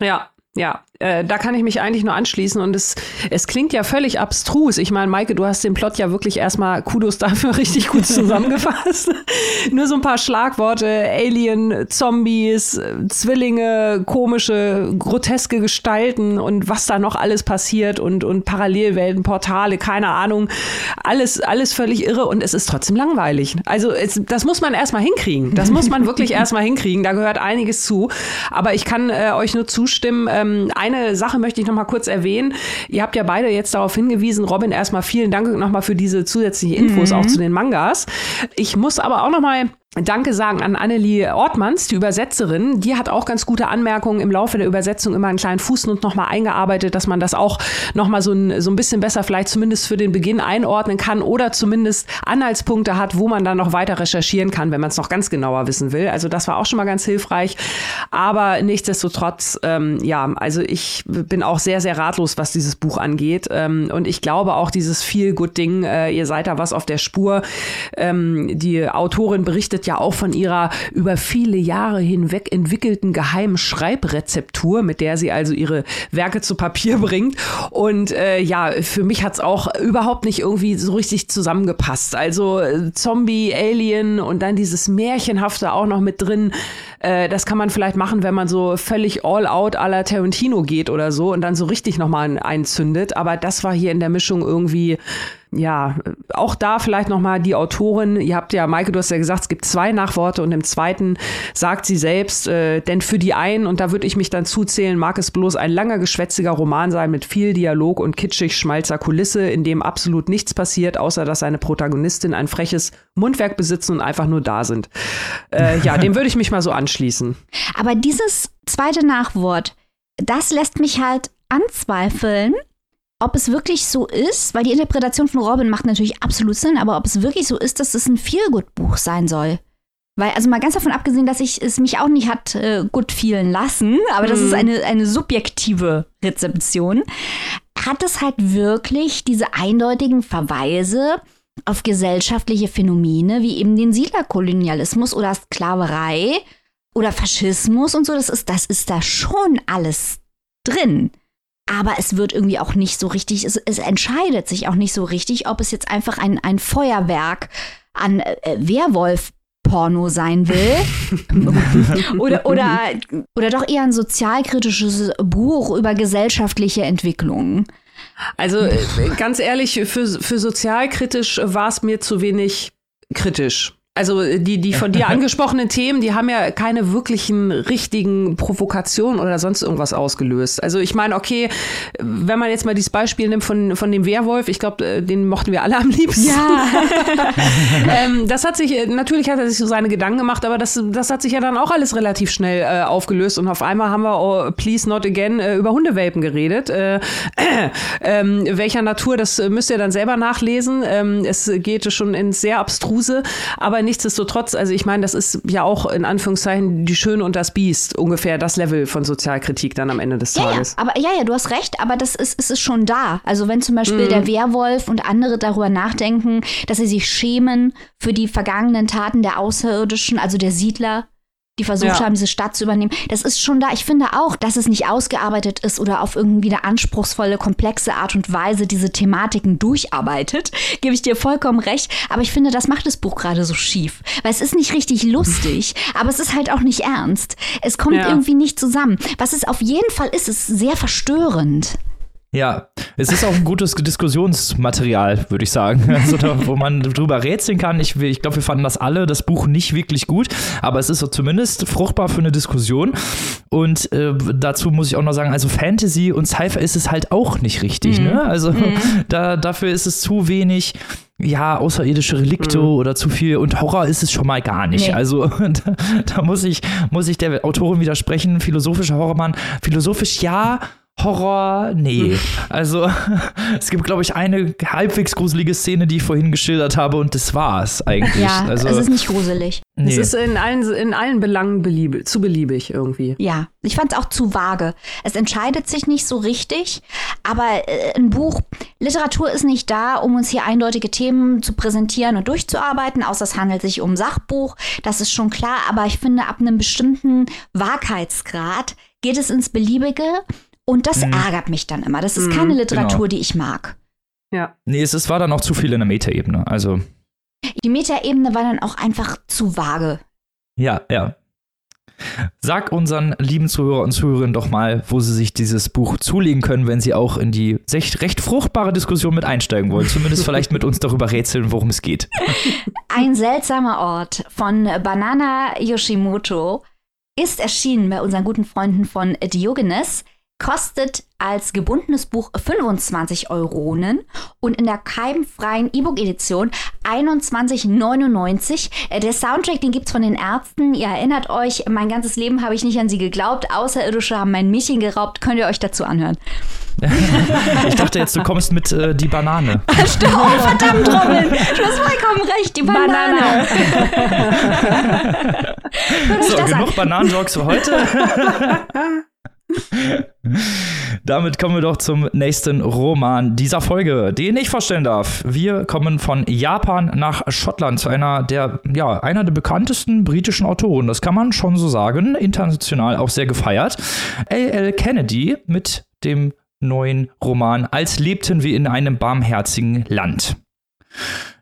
[0.00, 2.94] Ja, ja, äh, da kann ich mich eigentlich nur anschließen und es,
[3.30, 4.76] es klingt ja völlig abstrus.
[4.76, 9.10] Ich meine, Maike, du hast den Plot ja wirklich erstmal Kudos dafür richtig gut zusammengefasst.
[9.72, 17.16] nur so ein paar Schlagworte, Alien, Zombies, Zwillinge, komische, groteske Gestalten und was da noch
[17.16, 20.48] alles passiert und, und Parallelwelten, Portale, keine Ahnung.
[21.02, 23.56] Alles, alles völlig irre und es ist trotzdem langweilig.
[23.64, 25.54] Also es, das muss man erstmal hinkriegen.
[25.54, 27.02] Das muss man wirklich erstmal hinkriegen.
[27.02, 28.10] Da gehört einiges zu.
[28.50, 30.28] Aber ich kann äh, euch nur zustimmen.
[30.30, 32.54] Ähm, eine Sache möchte ich noch mal kurz erwähnen.
[32.88, 36.76] Ihr habt ja beide jetzt darauf hingewiesen, Robin, erstmal vielen Dank nochmal für diese zusätzlichen
[36.76, 37.16] Infos mhm.
[37.16, 38.06] auch zu den Mangas.
[38.56, 42.78] Ich muss aber auch noch mal Danke sagen an Annelie Ortmanns, die Übersetzerin.
[42.78, 46.28] Die hat auch ganz gute Anmerkungen im Laufe der Übersetzung immer einen kleinen Fußnote nochmal
[46.28, 47.58] eingearbeitet, dass man das auch
[47.94, 51.50] nochmal so ein, so ein bisschen besser vielleicht zumindest für den Beginn einordnen kann oder
[51.50, 55.28] zumindest Anhaltspunkte hat, wo man dann noch weiter recherchieren kann, wenn man es noch ganz
[55.28, 56.06] genauer wissen will.
[56.06, 57.56] Also das war auch schon mal ganz hilfreich.
[58.12, 63.48] Aber nichtsdestotrotz, ähm, ja, also ich bin auch sehr, sehr ratlos, was dieses Buch angeht.
[63.50, 67.42] Ähm, und ich glaube auch dieses Feel-Good-Ding, äh, ihr seid da was auf der Spur.
[67.96, 73.56] Ähm, die Autorin berichtet berichtet ja auch von ihrer über viele Jahre hinweg entwickelten geheimen
[73.56, 77.36] Schreibrezeptur, mit der sie also ihre Werke zu Papier bringt.
[77.70, 82.14] Und äh, ja, für mich hat es auch überhaupt nicht irgendwie so richtig zusammengepasst.
[82.14, 86.52] Also äh, Zombie, Alien und dann dieses Märchenhafte auch noch mit drin.
[87.00, 90.62] Äh, das kann man vielleicht machen, wenn man so völlig all out à la Tarantino
[90.62, 93.16] geht oder so und dann so richtig nochmal einzündet.
[93.16, 94.98] Aber das war hier in der Mischung irgendwie
[95.52, 95.96] ja,
[96.32, 99.48] auch da vielleicht nochmal die Autorin, ihr habt ja, Maike, du hast ja gesagt, es
[99.48, 101.16] gibt zwei Nachworte und im zweiten
[101.54, 104.96] sagt sie selbst, äh, denn für die einen, und da würde ich mich dann zuzählen,
[104.96, 109.50] mag es bloß ein langer, geschwätziger Roman sein mit viel Dialog und kitschig schmalzer Kulisse,
[109.50, 114.26] in dem absolut nichts passiert, außer dass seine Protagonistin ein freches Mundwerk besitzen und einfach
[114.26, 114.88] nur da sind.
[115.52, 117.36] Äh, ja, dem würde ich mich mal so anschließen.
[117.74, 119.74] Aber dieses zweite Nachwort,
[120.16, 122.54] das lässt mich halt anzweifeln,
[123.20, 126.96] ob es wirklich so ist, weil die Interpretation von Robin macht natürlich absolut Sinn, aber
[126.96, 129.58] ob es wirklich so ist, dass es ein Feelgood-Buch sein soll.
[130.16, 133.12] Weil, also mal ganz davon abgesehen, dass ich es mich auch nicht hat äh, gut
[133.12, 134.30] fielen lassen, aber mhm.
[134.30, 134.58] das ist mhm.
[134.58, 137.04] eine, eine subjektive Rezeption,
[137.78, 141.20] hat es halt wirklich diese eindeutigen Verweise
[141.66, 146.38] auf gesellschaftliche Phänomene wie eben den Siedlerkolonialismus oder Sklaverei
[146.94, 148.14] oder Faschismus und so.
[148.14, 150.20] Das ist, das ist da schon alles
[150.64, 151.10] drin
[151.70, 155.04] aber es wird irgendwie auch nicht so richtig, es, es entscheidet sich auch nicht so
[155.04, 157.48] richtig, ob es jetzt einfach ein, ein Feuerwerk
[157.94, 162.18] an äh, Werwolf Porno sein will.
[162.18, 162.78] oder, oder,
[163.36, 167.66] oder doch eher ein sozialkritisches Buch über gesellschaftliche Entwicklungen.
[168.36, 168.78] Also äh,
[169.16, 172.72] ganz ehrlich, für, für sozialkritisch war es mir zu wenig
[173.14, 173.76] kritisch.
[173.96, 179.18] Also äh, die, die von dir angesprochenen Themen, die haben ja keine wirklichen richtigen Provokationen
[179.18, 180.62] oder sonst irgendwas ausgelöst.
[180.62, 181.48] Also ich meine, okay,
[181.98, 185.26] wenn man jetzt mal dieses Beispiel nimmt von, von dem Werwolf, ich glaube, äh, den
[185.28, 186.28] mochten wir alle am liebsten.
[186.28, 186.68] Ja.
[188.04, 191.10] ähm, das hat sich, natürlich hat er sich so seine Gedanken gemacht, aber das, das
[191.10, 194.20] hat sich ja dann auch alles relativ schnell äh, aufgelöst und auf einmal haben wir,
[194.20, 196.70] oh, please not again, äh, über Hundewelpen geredet.
[196.70, 197.00] Äh,
[198.00, 200.84] äh, welcher Natur, das müsst ihr dann selber nachlesen.
[200.86, 203.24] Ähm, es geht schon ins sehr abstruse,
[203.56, 207.34] aber aber nichtsdestotrotz, also ich meine, das ist ja auch in Anführungszeichen die Schöne und
[207.34, 210.76] das Biest, ungefähr das Level von Sozialkritik dann am Ende des ja, Tages.
[210.76, 213.22] Ja, aber ja, ja, du hast recht, aber das ist, ist, ist schon da.
[213.24, 214.10] Also wenn zum Beispiel mhm.
[214.10, 219.38] der Werwolf und andere darüber nachdenken, dass sie sich schämen für die vergangenen Taten der
[219.38, 221.06] Außerirdischen, also der Siedler,
[221.60, 222.00] die versucht Ja.
[222.06, 222.90] haben, diese Stadt zu übernehmen.
[223.08, 223.68] Das ist schon da.
[223.74, 228.14] Ich finde auch, dass es nicht ausgearbeitet ist oder auf irgendwie eine anspruchsvolle, komplexe Art
[228.14, 230.52] und Weise diese Thematiken durcharbeitet.
[230.80, 231.92] Gebe ich dir vollkommen recht.
[232.08, 234.00] Aber ich finde, das macht das Buch gerade so schief.
[234.22, 237.36] Weil es ist nicht richtig lustig, aber es ist halt auch nicht ernst.
[237.60, 238.08] Es kommt Ja.
[238.08, 238.96] irgendwie nicht zusammen.
[239.18, 241.74] Was es auf jeden Fall ist, ist sehr verstörend.
[242.32, 245.82] Ja, es ist auch ein gutes Diskussionsmaterial, würde ich sagen.
[246.00, 247.78] Also da, wo man drüber rätseln kann.
[247.78, 250.28] Ich, ich glaube, wir fanden das alle, das Buch nicht wirklich gut,
[250.62, 252.92] aber es ist so zumindest fruchtbar für eine Diskussion.
[253.50, 257.12] Und äh, dazu muss ich auch noch sagen, also Fantasy und Sci-Fi ist es halt
[257.12, 258.00] auch nicht richtig.
[258.00, 258.22] Ne?
[258.22, 258.54] Also
[259.08, 260.74] da, dafür ist es zu wenig.
[261.22, 264.88] Ja, außerirdische Relikte oder zu viel und Horror ist es schon mal gar nicht.
[264.88, 264.94] Nee.
[264.94, 265.26] Also
[265.66, 268.40] da, da muss ich, muss ich der Autorin widersprechen.
[268.40, 270.60] Philosophischer Horrormann, philosophisch ja,
[271.04, 272.16] Horror, nee.
[272.48, 272.90] Also,
[273.58, 277.32] es gibt, glaube ich, eine halbwegs gruselige Szene, die ich vorhin geschildert habe, und das
[277.32, 278.24] war's eigentlich.
[278.24, 279.62] Ja, also, es ist nicht gruselig.
[279.76, 279.90] nee.
[279.90, 283.14] Es ist in allen, in allen Belangen belieb, zu beliebig irgendwie.
[283.18, 284.74] Ja, ich fand es auch zu vage.
[285.04, 286.82] Es entscheidet sich nicht so richtig,
[287.22, 288.40] aber äh, ein Buch,
[288.80, 293.36] Literatur ist nicht da, um uns hier eindeutige Themen zu präsentieren und durchzuarbeiten, außer es
[293.36, 298.74] handelt sich um Sachbuch, das ist schon klar, aber ich finde, ab einem bestimmten Wahrheitsgrad
[299.02, 300.02] geht es ins Beliebige
[300.70, 302.00] und das ärgert mich dann immer.
[302.00, 303.06] Das ist Mhm, keine Literatur, genau.
[303.08, 303.76] die ich mag.
[304.32, 304.56] Ja.
[304.64, 306.46] nee, es, es war dann auch zu viel in der Metaebene.
[306.46, 306.80] Also,
[307.64, 310.00] Die Metaebene war dann auch einfach zu vage.
[310.56, 311.16] ja, ja.
[312.40, 316.66] Sag unseren lieben Zuhörer und Zuhörerinnen doch mal, wo sie sich dieses Buch zulegen können,
[316.66, 319.86] wenn sie auch in die recht, recht fruchtbare Diskussion mit einsteigen wollen.
[319.86, 322.08] Zumindest vielleicht mit uns darüber rätseln, worum es geht.
[322.88, 326.64] Ein seltsamer Ort von Banana Yoshimoto
[327.18, 330.04] ist erschienen bei unseren guten Freunden von Diogenes,
[330.40, 334.00] kostet als gebundenes Buch 25 Euronen
[334.40, 336.50] und in der keimfreien E-Book-Edition
[336.82, 338.70] 21,99.
[338.88, 340.74] Äh, Der Soundtrack, den gibt's von den Ärzten.
[340.74, 343.52] Ihr erinnert euch, mein ganzes Leben habe ich nicht an sie geglaubt.
[343.54, 345.20] Außerirdische haben mein Mädchen geraubt.
[345.20, 346.16] Könnt ihr euch dazu anhören.
[347.68, 349.60] Ich dachte jetzt, du kommst mit äh, die Banane.
[349.86, 351.28] Stimmt, oh, verdammt, Robin.
[351.30, 353.46] Du hast vollkommen recht, die Banane.
[356.20, 357.86] Euch So, genug Bananenvlogs für heute.
[361.04, 365.22] Damit kommen wir doch zum nächsten Roman dieser Folge, den ich vorstellen darf.
[365.26, 370.86] Wir kommen von Japan nach Schottland zu einer der, ja, einer der bekanntesten britischen Autoren.
[370.86, 372.14] Das kann man schon so sagen.
[372.14, 373.76] International auch sehr gefeiert.
[374.30, 374.72] A.L.
[374.72, 380.36] Kennedy mit dem neuen Roman Als lebten wir in einem barmherzigen Land.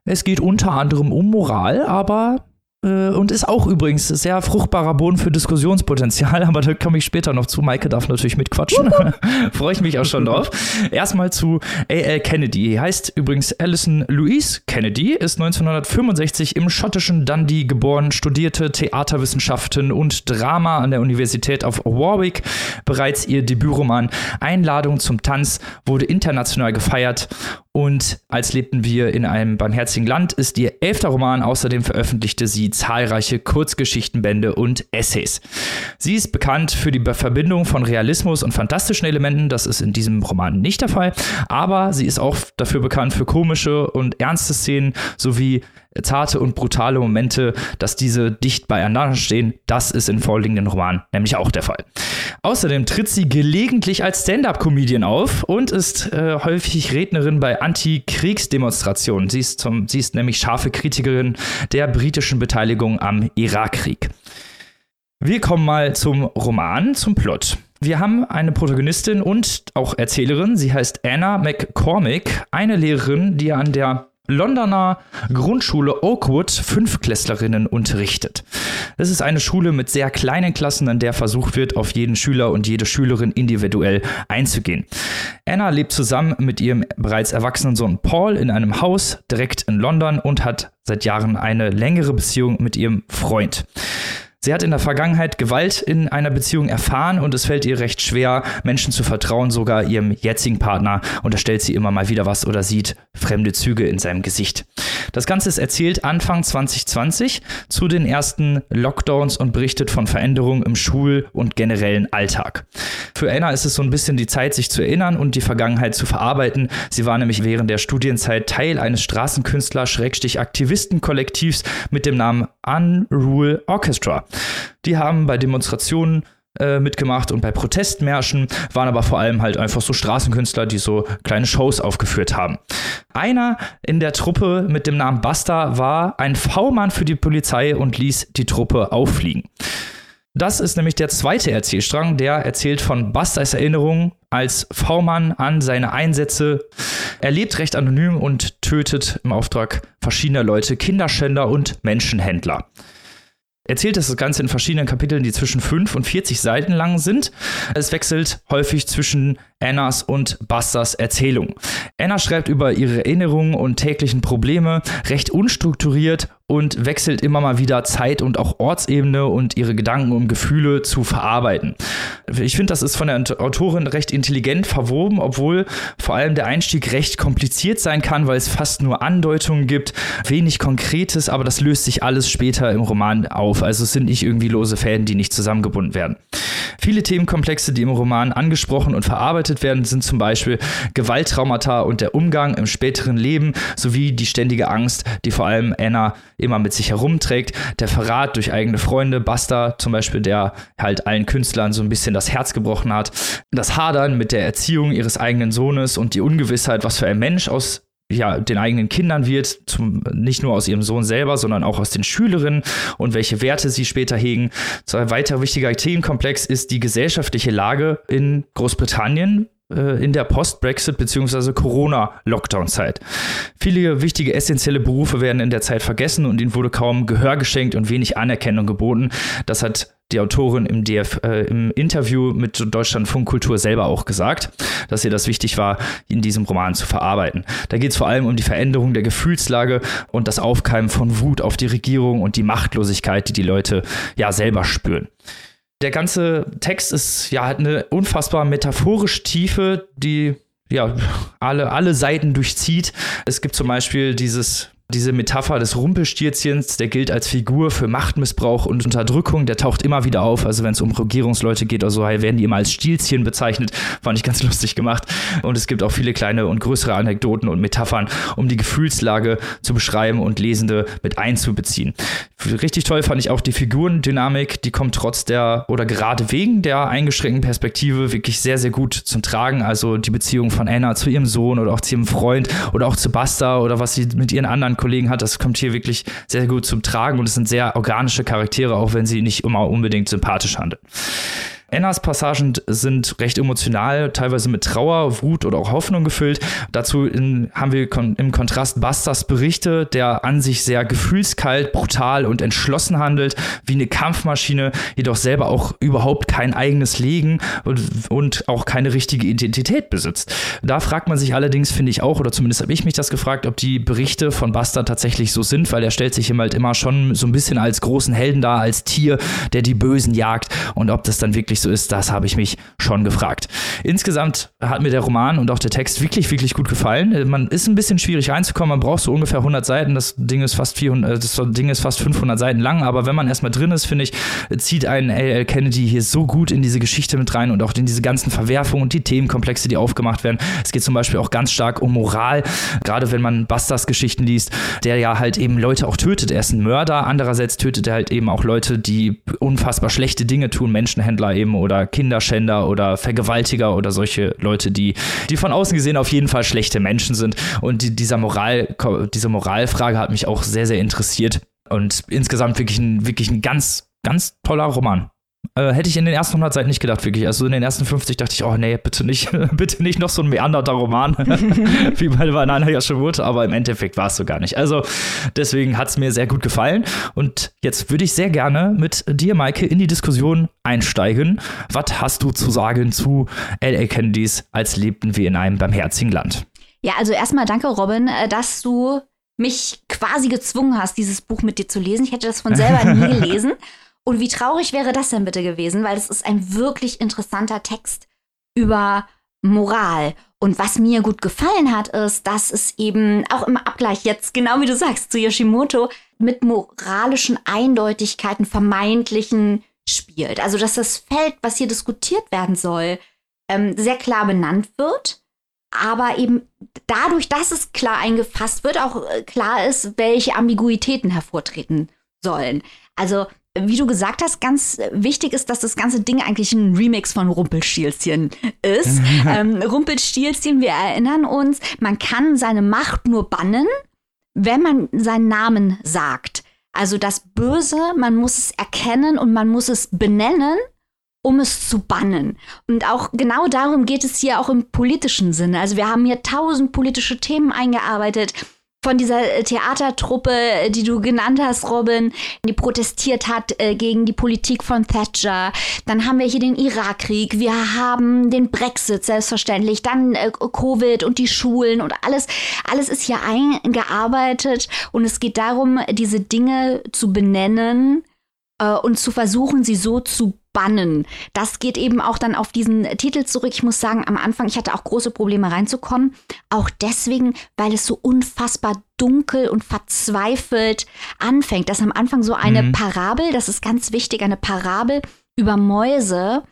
[0.04, 2.44] Es geht unter anderem um Moral, aber
[2.80, 7.46] und ist auch übrigens sehr fruchtbarer Boden für Diskussionspotenzial, aber da komme ich später noch
[7.46, 7.60] zu.
[7.60, 8.92] Maike darf natürlich mitquatschen.
[9.52, 10.50] Freue ich mich auch schon drauf.
[10.92, 11.58] Erstmal zu
[11.90, 12.20] A.L.
[12.20, 12.76] Kennedy.
[12.76, 20.78] Heißt übrigens Alison Louise Kennedy, ist 1965 im schottischen Dundee geboren, studierte Theaterwissenschaften und Drama
[20.78, 22.42] an der Universität of Warwick.
[22.84, 27.28] Bereits ihr Debütroman Einladung zum Tanz wurde international gefeiert
[27.78, 31.44] und als lebten wir in einem barmherzigen Land ist ihr elfter Roman.
[31.44, 35.40] Außerdem veröffentlichte sie zahlreiche Kurzgeschichtenbände und Essays.
[35.96, 39.48] Sie ist bekannt für die Verbindung von Realismus und fantastischen Elementen.
[39.48, 41.12] Das ist in diesem Roman nicht der Fall.
[41.48, 45.60] Aber sie ist auch dafür bekannt für komische und ernste Szenen sowie
[46.02, 49.54] zarte und brutale Momente, dass diese dicht beieinander stehen.
[49.66, 51.84] Das ist in vorliegenden Romanen nämlich auch der Fall.
[52.42, 59.28] Außerdem tritt sie gelegentlich als Stand-up-Comedian auf und ist äh, häufig Rednerin bei Anti-Kriegsdemonstrationen.
[59.28, 61.36] Sie sie ist nämlich scharfe Kritikerin
[61.72, 64.10] der britischen Beteiligung am Irakkrieg.
[65.20, 67.58] Wir kommen mal zum Roman, zum Plot.
[67.80, 70.56] Wir haben eine Protagonistin und auch Erzählerin.
[70.56, 74.98] Sie heißt Anna McCormick, eine Lehrerin, die an der Londoner
[75.32, 78.44] Grundschule Oakwood Fünfklässlerinnen unterrichtet.
[78.98, 82.50] Es ist eine Schule mit sehr kleinen Klassen, an der versucht wird, auf jeden Schüler
[82.50, 84.84] und jede Schülerin individuell einzugehen.
[85.46, 90.18] Anna lebt zusammen mit ihrem bereits erwachsenen Sohn Paul in einem Haus direkt in London
[90.18, 93.64] und hat seit Jahren eine längere Beziehung mit ihrem Freund.
[94.40, 98.00] Sie hat in der Vergangenheit Gewalt in einer Beziehung erfahren und es fällt ihr recht
[98.00, 101.00] schwer, Menschen zu vertrauen, sogar ihrem jetzigen Partner.
[101.24, 104.64] Und da stellt sie immer mal wieder was oder sieht fremde Züge in seinem Gesicht.
[105.10, 110.76] Das Ganze ist erzählt Anfang 2020 zu den ersten Lockdowns und berichtet von Veränderungen im
[110.76, 112.64] Schul- und generellen Alltag.
[113.16, 115.96] Für Anna ist es so ein bisschen die Zeit, sich zu erinnern und die Vergangenheit
[115.96, 116.68] zu verarbeiten.
[116.90, 124.27] Sie war nämlich während der Studienzeit Teil eines Straßenkünstler-Aktivisten-Kollektivs mit dem Namen Unrule Orchestra.
[124.84, 126.24] Die haben bei Demonstrationen
[126.58, 131.06] äh, mitgemacht und bei Protestmärschen waren aber vor allem halt einfach so Straßenkünstler, die so
[131.22, 132.58] kleine Shows aufgeführt haben.
[133.14, 137.98] Einer in der Truppe mit dem Namen Basta war ein V-Mann für die Polizei und
[137.98, 139.44] ließ die Truppe auffliegen.
[140.34, 145.92] Das ist nämlich der zweite Erzählstrang, der erzählt von Busters Erinnerungen als V-Mann an seine
[145.92, 146.68] Einsätze.
[147.20, 152.66] Er lebt recht anonym und tötet im Auftrag verschiedener Leute Kinderschänder und Menschenhändler
[153.68, 157.30] erzählt das Ganze in verschiedenen Kapiteln, die zwischen 5 und 40 Seiten lang sind.
[157.74, 161.54] Es wechselt häufig zwischen Annas und Busters Erzählung.
[161.98, 167.84] Anna schreibt über ihre Erinnerungen und täglichen Probleme recht unstrukturiert und wechselt immer mal wieder
[167.84, 171.74] Zeit und auch Ortsebene und ihre Gedanken und Gefühle zu verarbeiten.
[172.40, 175.66] Ich finde, das ist von der Autorin recht intelligent verwoben, obwohl
[175.98, 179.92] vor allem der Einstieg recht kompliziert sein kann, weil es fast nur Andeutungen gibt,
[180.26, 183.62] wenig Konkretes, aber das löst sich alles später im Roman auf.
[183.62, 186.16] Also es sind nicht irgendwie lose Fäden, die nicht zusammengebunden werden.
[186.80, 190.58] Viele Themenkomplexe, die im Roman angesprochen und verarbeitet werden, sind zum Beispiel
[190.94, 196.14] Gewalttraumata und der Umgang im späteren Leben sowie die ständige Angst, die vor allem Anna
[196.36, 197.52] immer mit sich herumträgt.
[197.78, 202.14] Der Verrat durch eigene Freunde, Basta zum Beispiel, der halt allen Künstlern so ein bisschen
[202.14, 203.10] das Herz gebrochen hat.
[203.50, 207.48] Das Hadern mit der Erziehung ihres eigenen Sohnes und die Ungewissheit, was für ein Mensch
[207.48, 211.78] aus ja, den eigenen Kindern wird, zum, nicht nur aus ihrem Sohn selber, sondern auch
[211.78, 212.62] aus den Schülerinnen
[212.96, 214.50] und welche Werte sie später hegen.
[214.86, 220.96] So ein weiterer wichtiger Themenkomplex ist die gesellschaftliche Lage in Großbritannien, äh, in der Post-Brexit-
[220.96, 221.52] bzw.
[221.52, 223.00] Corona-Lockdown-Zeit.
[223.60, 227.74] Viele wichtige essentielle Berufe werden in der Zeit vergessen und ihnen wurde kaum Gehör geschenkt
[227.74, 229.10] und wenig Anerkennung geboten.
[229.44, 234.50] Das hat die Autorin im, DF, äh, im Interview mit Deutschlandfunk Kultur selber auch gesagt,
[234.88, 235.78] dass ihr das wichtig war,
[236.08, 237.44] in diesem Roman zu verarbeiten.
[237.68, 239.80] Da geht es vor allem um die Veränderung der Gefühlslage
[240.10, 243.82] und das Aufkeimen von Wut auf die Regierung und die Machtlosigkeit, die die Leute
[244.16, 245.08] ja selber spüren.
[245.82, 250.34] Der ganze Text ist ja hat eine unfassbar metaphorische Tiefe, die
[250.70, 250.96] ja
[251.38, 252.92] alle, alle Seiten durchzieht.
[253.26, 258.64] Es gibt zum Beispiel dieses diese Metapher des Rumpelstilzchens, der gilt als Figur für Machtmissbrauch
[258.64, 260.46] und Unterdrückung, der taucht immer wieder auf.
[260.46, 263.70] Also wenn es um Regierungsleute geht oder so, werden die immer als Stilzchen bezeichnet.
[264.00, 265.04] Fand ich ganz lustig gemacht.
[265.42, 269.74] Und es gibt auch viele kleine und größere Anekdoten und Metaphern, um die Gefühlslage zu
[269.74, 271.92] beschreiben und Lesende mit einzubeziehen.
[272.46, 276.88] Richtig toll fand ich auch die Figurendynamik, die kommt trotz der oder gerade wegen der
[276.88, 279.60] eingeschränkten Perspektive wirklich sehr, sehr gut zum Tragen.
[279.60, 282.96] Also die Beziehung von Anna zu ihrem Sohn oder auch zu ihrem Freund oder auch
[282.96, 286.46] zu Basta oder was sie mit ihren anderen Kollegen hat, das kommt hier wirklich sehr
[286.46, 290.08] gut zum Tragen und es sind sehr organische Charaktere, auch wenn sie nicht immer unbedingt
[290.08, 290.80] sympathisch handeln.
[291.70, 296.40] Annas Passagen sind recht emotional, teilweise mit Trauer, Wut oder auch Hoffnung gefüllt.
[296.72, 302.24] Dazu in, haben wir kon im Kontrast Busters Berichte, der an sich sehr gefühlskalt, brutal
[302.24, 308.48] und entschlossen handelt, wie eine Kampfmaschine, jedoch selber auch überhaupt kein eigenes Legen und, und
[308.48, 310.34] auch keine richtige Identität besitzt.
[310.62, 313.44] Da fragt man sich allerdings, finde ich auch, oder zumindest habe ich mich das gefragt,
[313.44, 316.74] ob die Berichte von Buster tatsächlich so sind, weil er stellt sich ihm halt immer
[316.74, 319.18] schon so ein bisschen als großen Helden dar, als Tier,
[319.52, 322.36] der die Bösen jagt und ob das dann wirklich wirklich so ist, das habe ich
[322.36, 323.48] mich schon gefragt.
[323.84, 327.28] Insgesamt hat mir der Roman und auch der Text wirklich, wirklich gut gefallen.
[327.28, 329.94] Man ist ein bisschen schwierig reinzukommen, man braucht so ungefähr 100 Seiten.
[329.94, 333.14] Das Ding ist fast 400, äh, das Ding ist fast 500 Seiten lang, aber wenn
[333.14, 334.12] man erstmal drin ist, finde ich,
[334.58, 335.44] zieht einen L.L.
[335.44, 338.82] Kennedy hier so gut in diese Geschichte mit rein und auch in diese ganzen Verwerfungen
[338.82, 340.38] und die Themenkomplexe, die aufgemacht werden.
[340.64, 342.42] Es geht zum Beispiel auch ganz stark um Moral,
[342.84, 344.50] gerade wenn man Busters Geschichten liest,
[344.84, 346.30] der ja halt eben Leute auch tötet.
[346.30, 350.50] Er ist ein Mörder, andererseits tötet er halt eben auch Leute, die unfassbar schlechte Dinge
[350.50, 354.94] tun, Menschenhändler eben oder Kinderschänder oder Vergewaltiger oder solche Leute, die,
[355.30, 357.36] die von außen gesehen auf jeden Fall schlechte Menschen sind.
[357.60, 358.76] Und die, dieser Moral,
[359.12, 361.40] diese Moralfrage hat mich auch sehr, sehr interessiert.
[361.68, 365.10] Und insgesamt wirklich ein, wirklich ein ganz, ganz toller Roman.
[365.58, 367.26] Äh, hätte ich in den ersten 100 Seiten nicht gedacht, wirklich.
[367.26, 370.22] Also in den ersten 50 dachte ich, oh nee, bitte nicht, bitte nicht noch so
[370.22, 371.16] ein meanderter Roman,
[371.96, 374.56] wie bei Banana Yashimut, aber im Endeffekt war es so gar nicht.
[374.56, 374.82] Also
[375.34, 376.84] deswegen hat es mir sehr gut gefallen
[377.14, 381.40] und jetzt würde ich sehr gerne mit dir, Maike, in die Diskussion einsteigen.
[381.72, 383.26] Was hast du zu sagen zu
[383.58, 383.86] L.A.
[383.86, 386.46] Kennedys, als lebten wir in einem barmherzigen Land?
[386.82, 389.00] Ja, also erstmal danke, Robin, äh, dass du
[389.36, 392.04] mich quasi gezwungen hast, dieses Buch mit dir zu lesen.
[392.04, 393.54] Ich hätte das von selber nie gelesen.
[394.08, 398.08] Und wie traurig wäre das denn bitte gewesen, weil es ist ein wirklich interessanter Text
[398.54, 399.06] über
[399.42, 400.14] Moral.
[400.40, 404.62] Und was mir gut gefallen hat, ist, dass es eben auch im Abgleich jetzt, genau
[404.62, 410.40] wie du sagst, zu Yoshimoto, mit moralischen Eindeutigkeiten, vermeintlichen spielt.
[410.40, 412.98] Also, dass das Feld, was hier diskutiert werden soll,
[413.50, 415.22] ähm, sehr klar benannt wird.
[415.70, 416.48] Aber eben
[416.86, 421.90] dadurch, dass es klar eingefasst wird, auch äh, klar ist, welche Ambiguitäten hervortreten
[422.24, 422.62] sollen.
[422.96, 423.26] Also
[423.58, 427.28] wie du gesagt hast, ganz wichtig ist, dass das ganze Ding eigentlich ein Remix von
[427.28, 428.30] Rumpelstilzchen
[428.62, 429.00] ist.
[429.26, 433.66] ähm, Rumpelstilzchen, wir erinnern uns, man kann seine Macht nur bannen,
[434.34, 436.44] wenn man seinen Namen sagt.
[436.72, 440.58] Also das Böse, man muss es erkennen und man muss es benennen
[441.22, 442.38] um es zu bannen.
[442.68, 445.60] Und auch genau darum geht es hier auch im politischen Sinne.
[445.60, 448.32] Also wir haben hier tausend politische Themen eingearbeitet
[448.84, 452.12] von dieser äh, Theatertruppe, äh, die du genannt hast, Robin,
[452.46, 455.52] die protestiert hat äh, gegen die Politik von Thatcher.
[455.86, 460.16] Dann haben wir hier den Irakkrieg, wir haben den Brexit selbstverständlich, dann
[460.52, 462.28] Covid und die Schulen und alles,
[462.70, 464.68] alles ist hier eingearbeitet.
[464.92, 468.04] Und es geht darum, diese Dinge zu benennen
[468.82, 471.06] und zu versuchen, sie so zu bannen.
[471.34, 473.52] Das geht eben auch dann auf diesen Titel zurück.
[473.54, 476.16] Ich muss sagen, am Anfang, ich hatte auch große Probleme reinzukommen.
[476.50, 480.86] Auch deswegen, weil es so unfassbar dunkel und verzweifelt
[481.20, 481.68] anfängt.
[481.68, 482.72] Das ist am Anfang so eine mhm.
[482.72, 485.00] Parabel, das ist ganz wichtig, eine Parabel
[485.36, 486.42] über Mäuse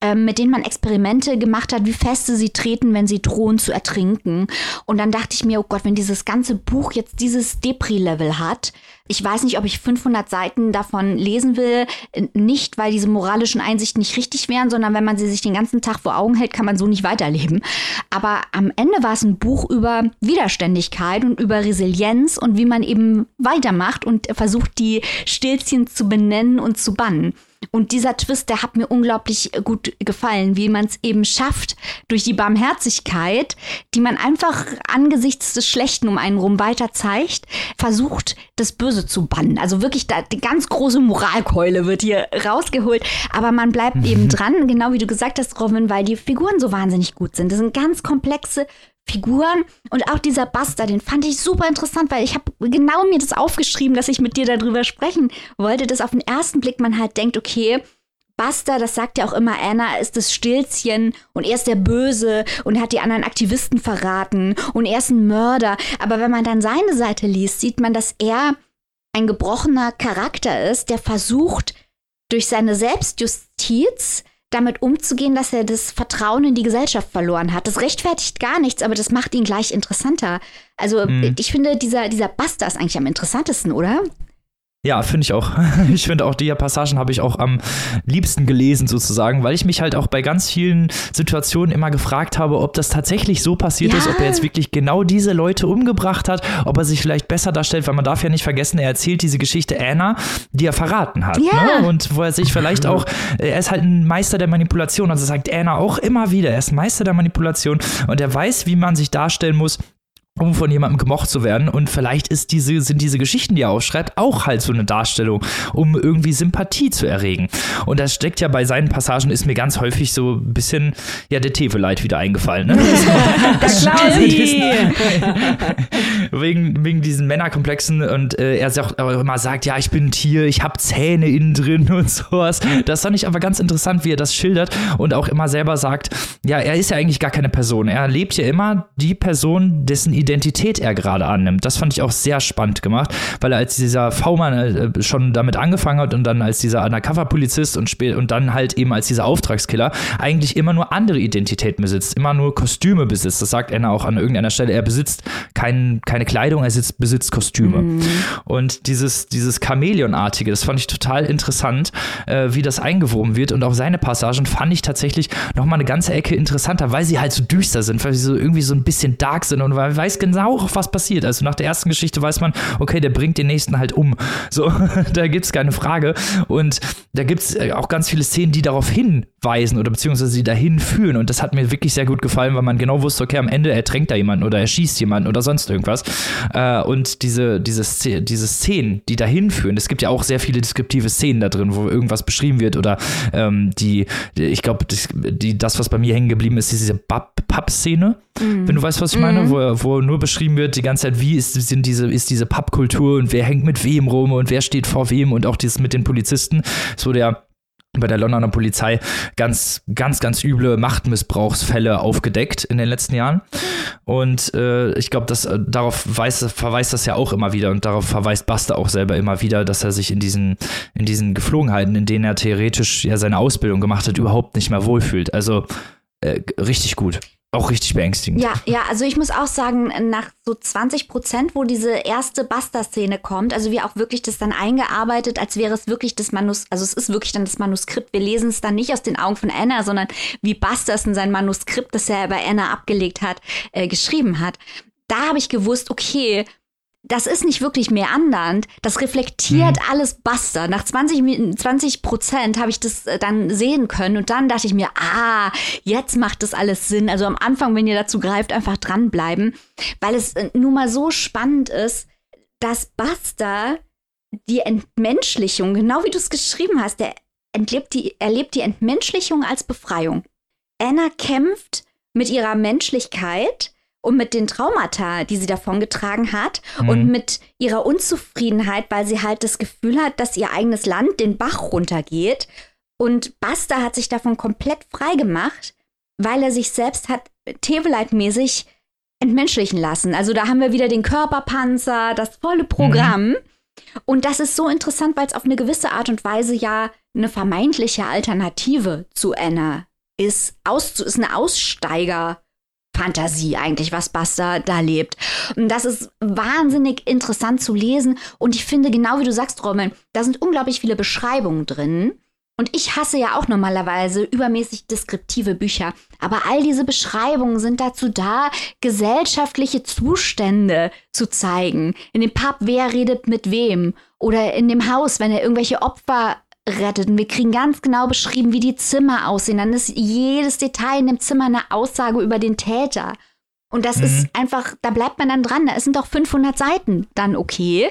[0.00, 3.72] ähm, mit denen man Experimente gemacht hat, wie feste sie treten, wenn sie drohen zu
[3.72, 4.46] ertrinken.
[4.86, 8.72] Und dann dachte ich mir, oh Gott, wenn dieses ganze Buch jetzt dieses Depri-Level hat,
[9.10, 11.86] ich weiß nicht, ob ich 500 Seiten davon lesen will.
[12.32, 15.82] Nicht, weil diese moralischen Einsichten nicht richtig wären, sondern wenn man sie sich den ganzen
[15.82, 17.60] Tag vor Augen hält, kann man so nicht weiterleben.
[18.10, 22.84] Aber am Ende war es ein Buch über Widerständigkeit und über Resilienz und wie man
[22.84, 27.34] eben weitermacht und versucht, die Stilzchen zu benennen und zu bannen.
[27.72, 31.76] Und dieser Twist, der hat mir unglaublich gut gefallen, wie man es eben schafft,
[32.08, 33.54] durch die Barmherzigkeit,
[33.94, 37.46] die man einfach angesichts des Schlechten um einen rum weiter zeigt,
[37.78, 39.58] versucht, das Böse zu bannen.
[39.58, 43.04] Also wirklich, da, die ganz große Moralkeule wird hier rausgeholt.
[43.30, 44.04] Aber man bleibt mhm.
[44.06, 47.52] eben dran, genau wie du gesagt hast, Robin, weil die Figuren so wahnsinnig gut sind.
[47.52, 48.66] Das sind ganz komplexe
[49.10, 53.18] Figuren und auch dieser Buster, den fand ich super interessant, weil ich habe genau mir
[53.18, 56.98] das aufgeschrieben, dass ich mit dir darüber sprechen wollte, dass auf den ersten Blick man
[56.98, 57.82] halt denkt, okay,
[58.36, 62.46] Buster, das sagt ja auch immer Anna, ist das Stilzchen und er ist der Böse
[62.64, 65.76] und hat die anderen Aktivisten verraten und er ist ein Mörder.
[65.98, 68.56] Aber wenn man dann seine Seite liest, sieht man, dass er
[69.12, 71.74] ein gebrochener Charakter ist, der versucht,
[72.30, 77.66] durch seine Selbstjustiz damit umzugehen, dass er das Vertrauen in die Gesellschaft verloren hat.
[77.66, 80.40] Das rechtfertigt gar nichts, aber das macht ihn gleich interessanter.
[80.76, 81.36] Also mhm.
[81.38, 84.02] ich finde, dieser, dieser Buster ist eigentlich am interessantesten, oder?
[84.82, 85.50] Ja, finde ich auch.
[85.92, 87.58] Ich finde auch, die Passagen habe ich auch am
[88.06, 92.58] liebsten gelesen, sozusagen, weil ich mich halt auch bei ganz vielen Situationen immer gefragt habe,
[92.58, 93.98] ob das tatsächlich so passiert ja.
[93.98, 97.52] ist, ob er jetzt wirklich genau diese Leute umgebracht hat, ob er sich vielleicht besser
[97.52, 100.16] darstellt, weil man darf ja nicht vergessen, er erzählt diese Geschichte Anna,
[100.52, 101.38] die er verraten hat.
[101.38, 101.80] Ja.
[101.80, 101.88] Ne?
[101.88, 103.04] Und wo er sich vielleicht auch,
[103.38, 106.72] er ist halt ein Meister der Manipulation, also sagt Anna auch immer wieder, er ist
[106.72, 109.78] Meister der Manipulation und er weiß, wie man sich darstellen muss,
[110.40, 111.68] um von jemandem gemocht zu werden.
[111.68, 115.44] Und vielleicht ist diese, sind diese Geschichten, die er aufschreibt, auch halt so eine Darstellung,
[115.72, 117.48] um irgendwie Sympathie zu erregen.
[117.86, 120.94] Und das steckt ja bei seinen Passagen, ist mir ganz häufig so ein bisschen,
[121.30, 122.68] ja, der Teveleit wieder eingefallen.
[122.68, 122.76] Ne?
[123.60, 123.86] das
[126.30, 130.10] wegen, wegen diesen Männerkomplexen und äh, er sagt, auch immer sagt, ja, ich bin ein
[130.10, 132.60] Tier, ich habe Zähne innen drin und sowas.
[132.86, 136.10] Das fand ich aber ganz interessant, wie er das schildert und auch immer selber sagt,
[136.44, 137.88] ja, er ist ja eigentlich gar keine Person.
[137.88, 140.29] Er lebt ja immer die Person, dessen Identität
[140.78, 141.64] er gerade annimmt.
[141.64, 145.56] Das fand ich auch sehr spannend gemacht, weil er als dieser V-Mann äh, schon damit
[145.56, 149.92] angefangen hat und dann als dieser Undercover-Polizist und, und dann halt eben als dieser Auftragskiller
[150.18, 153.42] eigentlich immer nur andere Identitäten besitzt, immer nur Kostüme besitzt.
[153.42, 154.72] Das sagt Anna auch an irgendeiner Stelle.
[154.72, 155.22] Er besitzt
[155.54, 157.78] kein, keine Kleidung, er besitzt, besitzt Kostüme.
[157.78, 158.02] Mhm.
[158.44, 161.92] Und dieses, dieses Chamäleonartige, das fand ich total interessant,
[162.26, 163.52] äh, wie das eingewoben wird.
[163.52, 167.32] Und auch seine Passagen fand ich tatsächlich nochmal eine ganze Ecke interessanter, weil sie halt
[167.32, 170.10] so düster sind, weil sie so irgendwie so ein bisschen dark sind und weil, weil
[170.10, 171.24] weiß genau, was passiert.
[171.24, 174.16] Also nach der ersten Geschichte weiß man, okay, der bringt den nächsten halt um.
[174.50, 174.72] So,
[175.12, 176.14] da gibt es keine Frage.
[176.48, 176.80] Und
[177.12, 180.78] da gibt es äh, auch ganz viele Szenen, die darauf hinweisen oder beziehungsweise sie dahin
[180.78, 181.16] führen.
[181.16, 183.72] Und das hat mir wirklich sehr gut gefallen, weil man genau wusste, okay, am Ende
[183.72, 186.04] ertränkt da jemanden oder er schießt jemanden oder sonst irgendwas.
[186.54, 190.60] Äh, und diese, diese, diese Szenen, die dahin führen, es gibt ja auch sehr viele
[190.60, 192.98] deskriptive Szenen da drin, wo irgendwas beschrieben wird oder
[193.32, 194.06] ähm, die,
[194.36, 198.68] ich glaube, das, das, was bei mir hängen geblieben ist, diese Pub-Szene, mhm.
[198.68, 199.50] wenn du weißt, was ich meine, mhm.
[199.50, 203.18] wo, wo nur beschrieben wird die ganze Zeit, wie ist, sind diese, ist diese Pappkultur
[203.18, 205.92] und wer hängt mit wem rum und wer steht vor wem und auch dieses mit
[205.92, 206.62] den Polizisten.
[206.96, 207.42] Es wurde ja
[207.98, 209.00] bei der Londoner Polizei
[209.36, 213.40] ganz, ganz, ganz üble Machtmissbrauchsfälle aufgedeckt in den letzten Jahren.
[214.04, 217.84] Und äh, ich glaube, dass äh, darauf weiß, verweist das ja auch immer wieder und
[217.84, 220.56] darauf verweist Buster auch selber immer wieder, dass er sich in diesen,
[220.94, 224.84] in diesen Geflogenheiten, in denen er theoretisch ja seine Ausbildung gemacht hat, überhaupt nicht mehr
[224.84, 225.34] wohlfühlt.
[225.34, 225.66] Also
[226.20, 227.20] äh, richtig gut
[227.52, 228.40] auch richtig beängstigend.
[228.40, 233.18] Ja, ja, also ich muss auch sagen, nach so 20 Prozent, wo diese erste Buster-Szene
[233.18, 236.84] kommt, also wie auch wirklich das dann eingearbeitet, als wäre es wirklich das Manuskript, also
[236.84, 238.12] es ist wirklich dann das Manuskript.
[238.12, 240.06] Wir lesen es dann nicht aus den Augen von Anna, sondern
[240.42, 243.40] wie Buster es in sein Manuskript, das er bei Anna abgelegt hat,
[243.72, 244.56] äh, geschrieben hat.
[245.08, 246.44] Da habe ich gewusst, okay,
[247.02, 248.66] das ist nicht wirklich mehr andernd.
[248.82, 249.90] Das reflektiert mhm.
[249.90, 250.68] alles Buster.
[250.68, 254.74] Nach 20, 20 Prozent habe ich das äh, dann sehen können und dann dachte ich
[254.74, 255.50] mir, ah,
[255.82, 257.08] jetzt macht das alles Sinn.
[257.08, 259.54] Also am Anfang, wenn ihr dazu greift, einfach dranbleiben,
[260.00, 262.06] weil es äh, nun mal so spannend ist,
[262.60, 263.78] dass Buster
[264.48, 267.14] die Entmenschlichung, genau wie du es geschrieben hast, der
[267.52, 270.22] entlebt die, erlebt die Entmenschlichung als Befreiung.
[270.78, 273.72] Anna kämpft mit ihrer Menschlichkeit
[274.02, 276.88] und mit den Traumata, die sie davongetragen hat mhm.
[276.88, 281.36] und mit ihrer Unzufriedenheit, weil sie halt das Gefühl hat, dass ihr eigenes Land den
[281.36, 282.48] Bach runtergeht.
[282.98, 285.74] Und Basta hat sich davon komplett frei gemacht,
[286.18, 287.30] weil er sich selbst hat
[287.60, 288.66] Teveleit-mäßig
[289.22, 290.14] entmenschlichen lassen.
[290.14, 293.30] Also da haben wir wieder den Körperpanzer, das volle Programm.
[293.30, 293.36] Mhm.
[294.04, 297.28] Und das ist so interessant, weil es auf eine gewisse Art und Weise ja eine
[297.28, 299.86] vermeintliche Alternative zu Anna
[300.18, 300.56] ist.
[300.64, 302.42] Aus, ist eine Aussteiger-
[302.96, 305.16] Fantasie eigentlich, was Basta da lebt.
[305.56, 308.18] Und das ist wahnsinnig interessant zu lesen.
[308.38, 312.12] Und ich finde, genau wie du sagst, Roman, da sind unglaublich viele Beschreibungen drin.
[312.60, 315.94] Und ich hasse ja auch normalerweise übermäßig deskriptive Bücher.
[316.18, 318.50] Aber all diese Beschreibungen sind dazu da,
[318.82, 321.94] gesellschaftliche Zustände zu zeigen.
[322.12, 323.94] In dem Pub, wer redet mit wem?
[324.18, 326.36] Oder in dem Haus, wenn er irgendwelche Opfer
[326.78, 327.08] rettet.
[327.08, 329.58] Und wir kriegen ganz genau beschrieben, wie die Zimmer aussehen.
[329.58, 333.14] Dann ist jedes Detail in dem Zimmer eine Aussage über den Täter.
[333.70, 334.04] Und das mhm.
[334.04, 335.68] ist einfach, da bleibt man dann dran.
[335.68, 337.90] Es sind doch 500 Seiten dann okay.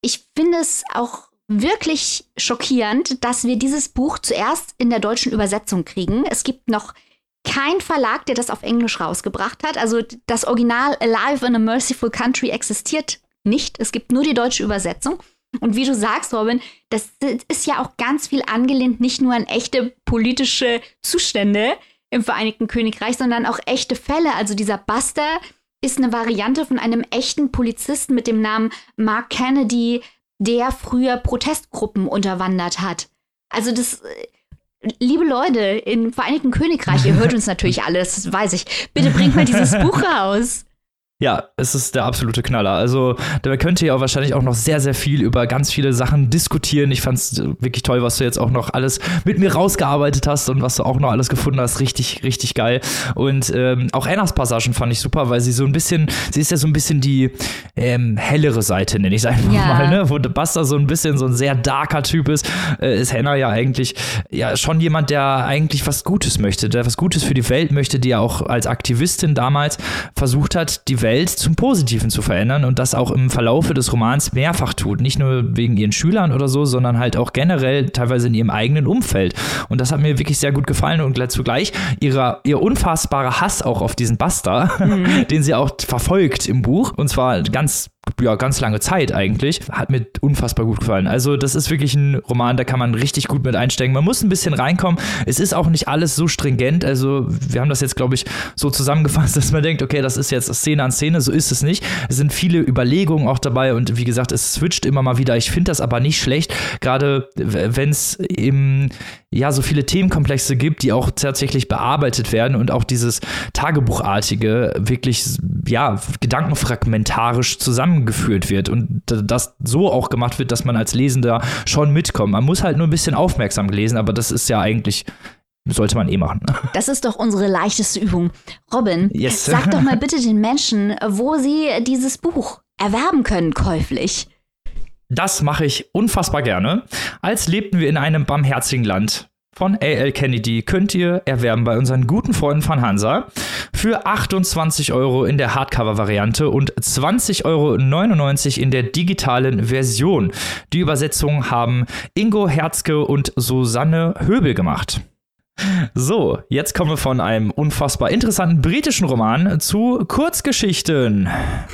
[0.00, 5.84] Ich finde es auch wirklich schockierend, dass wir dieses Buch zuerst in der deutschen Übersetzung
[5.84, 6.24] kriegen.
[6.26, 6.94] Es gibt noch
[7.44, 9.76] kein Verlag, der das auf Englisch rausgebracht hat.
[9.76, 13.78] Also das Original Alive in a Merciful Country existiert nicht.
[13.78, 15.22] Es gibt nur die deutsche Übersetzung.
[15.60, 17.10] Und wie du sagst, Robin, das
[17.48, 21.74] ist ja auch ganz viel angelehnt, nicht nur an echte politische Zustände
[22.10, 24.34] im Vereinigten Königreich, sondern auch echte Fälle.
[24.34, 25.40] Also dieser Buster
[25.80, 30.02] ist eine Variante von einem echten Polizisten mit dem Namen Mark Kennedy,
[30.38, 33.08] der früher Protestgruppen unterwandert hat.
[33.50, 34.02] Also das,
[34.98, 38.90] liebe Leute im Vereinigten Königreich, ihr hört uns natürlich alles, das weiß ich.
[38.94, 40.64] Bitte bringt mal dieses Buch raus.
[41.24, 42.72] Ja, es ist der absolute Knaller.
[42.72, 46.28] Also, da könnt ihr ja wahrscheinlich auch noch sehr, sehr viel über ganz viele Sachen
[46.28, 46.90] diskutieren.
[46.90, 50.50] Ich fand es wirklich toll, was du jetzt auch noch alles mit mir rausgearbeitet hast
[50.50, 51.80] und was du auch noch alles gefunden hast.
[51.80, 52.82] Richtig, richtig geil.
[53.14, 56.50] Und ähm, auch Annas Passagen fand ich super, weil sie so ein bisschen, sie ist
[56.50, 57.30] ja so ein bisschen die
[57.74, 59.66] ähm, hellere Seite, nenne ich es einfach ja.
[59.66, 60.10] mal, ne?
[60.10, 62.46] Wo Buster so ein bisschen so ein sehr darker Typ ist,
[62.82, 63.94] äh, ist Hannah ja eigentlich
[64.30, 67.98] ja schon jemand, der eigentlich was Gutes möchte, der was Gutes für die Welt möchte,
[67.98, 69.78] die ja auch als Aktivistin damals
[70.14, 74.32] versucht hat, die Welt zum Positiven zu verändern und das auch im Verlaufe des Romans
[74.32, 75.00] mehrfach tut.
[75.00, 78.86] Nicht nur wegen ihren Schülern oder so, sondern halt auch generell teilweise in ihrem eigenen
[78.86, 79.34] Umfeld.
[79.68, 83.80] Und das hat mir wirklich sehr gut gefallen und zugleich ihrer, ihr unfassbarer Hass auch
[83.80, 85.26] auf diesen Buster, mhm.
[85.30, 86.92] den sie auch verfolgt im Buch.
[86.96, 87.88] Und zwar ganz
[88.20, 89.60] ja, ganz lange Zeit eigentlich.
[89.70, 91.06] Hat mir unfassbar gut gefallen.
[91.06, 93.92] Also, das ist wirklich ein Roman, da kann man richtig gut mit einsteigen.
[93.92, 95.00] Man muss ein bisschen reinkommen.
[95.26, 96.84] Es ist auch nicht alles so stringent.
[96.84, 98.24] Also, wir haben das jetzt, glaube ich,
[98.56, 101.20] so zusammengefasst, dass man denkt, okay, das ist jetzt Szene an Szene.
[101.20, 101.84] So ist es nicht.
[102.08, 105.36] Es sind viele Überlegungen auch dabei und wie gesagt, es switcht immer mal wieder.
[105.36, 108.90] Ich finde das aber nicht schlecht, gerade wenn es im
[109.34, 113.20] ja so viele Themenkomplexe gibt, die auch tatsächlich bearbeitet werden und auch dieses
[113.52, 115.24] Tagebuchartige wirklich
[115.66, 121.92] ja gedankenfragmentarisch zusammengeführt wird und das so auch gemacht wird, dass man als Lesender schon
[121.92, 122.32] mitkommt.
[122.32, 125.04] Man muss halt nur ein bisschen aufmerksam lesen, aber das ist ja eigentlich
[125.66, 126.40] sollte man eh machen.
[126.74, 128.30] Das ist doch unsere leichteste Übung.
[128.72, 129.46] Robin, yes.
[129.46, 134.28] sag doch mal bitte den Menschen, wo sie dieses Buch erwerben können käuflich.
[135.08, 136.82] Das mache ich unfassbar gerne.
[137.20, 140.10] Als lebten wir in einem barmherzigen Land von A.L.
[140.12, 143.28] Kennedy könnt ihr erwerben bei unseren guten Freunden von Hansa
[143.72, 150.32] für 28 Euro in der Hardcover-Variante und 20,99 Euro in der digitalen Version.
[150.72, 155.02] Die Übersetzung haben Ingo Herzke und Susanne Höbel gemacht.
[155.94, 161.28] So, jetzt kommen wir von einem unfassbar interessanten britischen Roman zu Kurzgeschichten.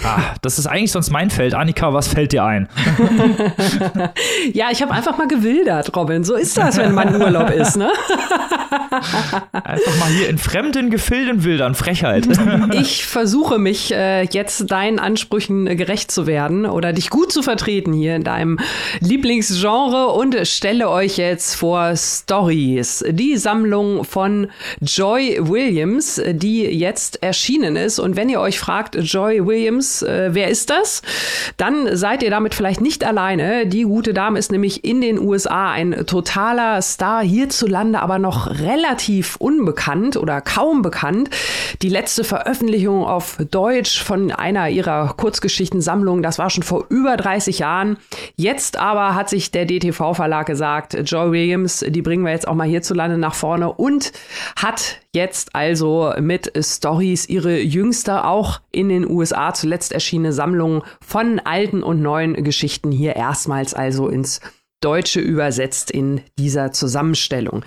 [0.04, 1.54] Ah, das ist eigentlich sonst mein Feld.
[1.54, 2.68] Annika, was fällt dir ein?
[4.52, 6.24] ja, ich habe einfach mal gewildert, Robin.
[6.24, 7.90] So ist das, wenn man Urlaub ist, ne?
[9.52, 11.74] einfach mal hier in fremden Gefilden wildern.
[11.74, 12.28] Frechheit.
[12.72, 17.94] ich versuche mich äh, jetzt deinen Ansprüchen gerecht zu werden oder dich gut zu vertreten
[17.94, 18.58] hier in deinem
[19.00, 23.02] Lieblingsgenre und stelle euch jetzt vor Stories.
[23.08, 24.48] Die Sammlung Sammlung von
[24.80, 28.00] Joy Williams, die jetzt erschienen ist.
[28.00, 31.02] Und wenn ihr euch fragt, Joy Williams, äh, wer ist das?
[31.56, 33.66] Dann seid ihr damit vielleicht nicht alleine.
[33.66, 39.36] Die gute Dame ist nämlich in den USA ein totaler Star, hierzulande aber noch relativ
[39.36, 41.30] unbekannt oder kaum bekannt.
[41.82, 47.60] Die letzte Veröffentlichung auf Deutsch von einer ihrer Kurzgeschichtensammlungen, das war schon vor über 30
[47.60, 47.98] Jahren.
[48.34, 52.66] Jetzt aber hat sich der DTV-Verlag gesagt, Joy Williams, die bringen wir jetzt auch mal
[52.66, 54.12] hierzulande nach vorne und
[54.56, 61.40] hat jetzt also mit Stories ihre jüngste, auch in den USA zuletzt erschienene Sammlung von
[61.40, 64.40] alten und neuen Geschichten hier erstmals also ins
[64.80, 67.64] Deutsche übersetzt in dieser Zusammenstellung.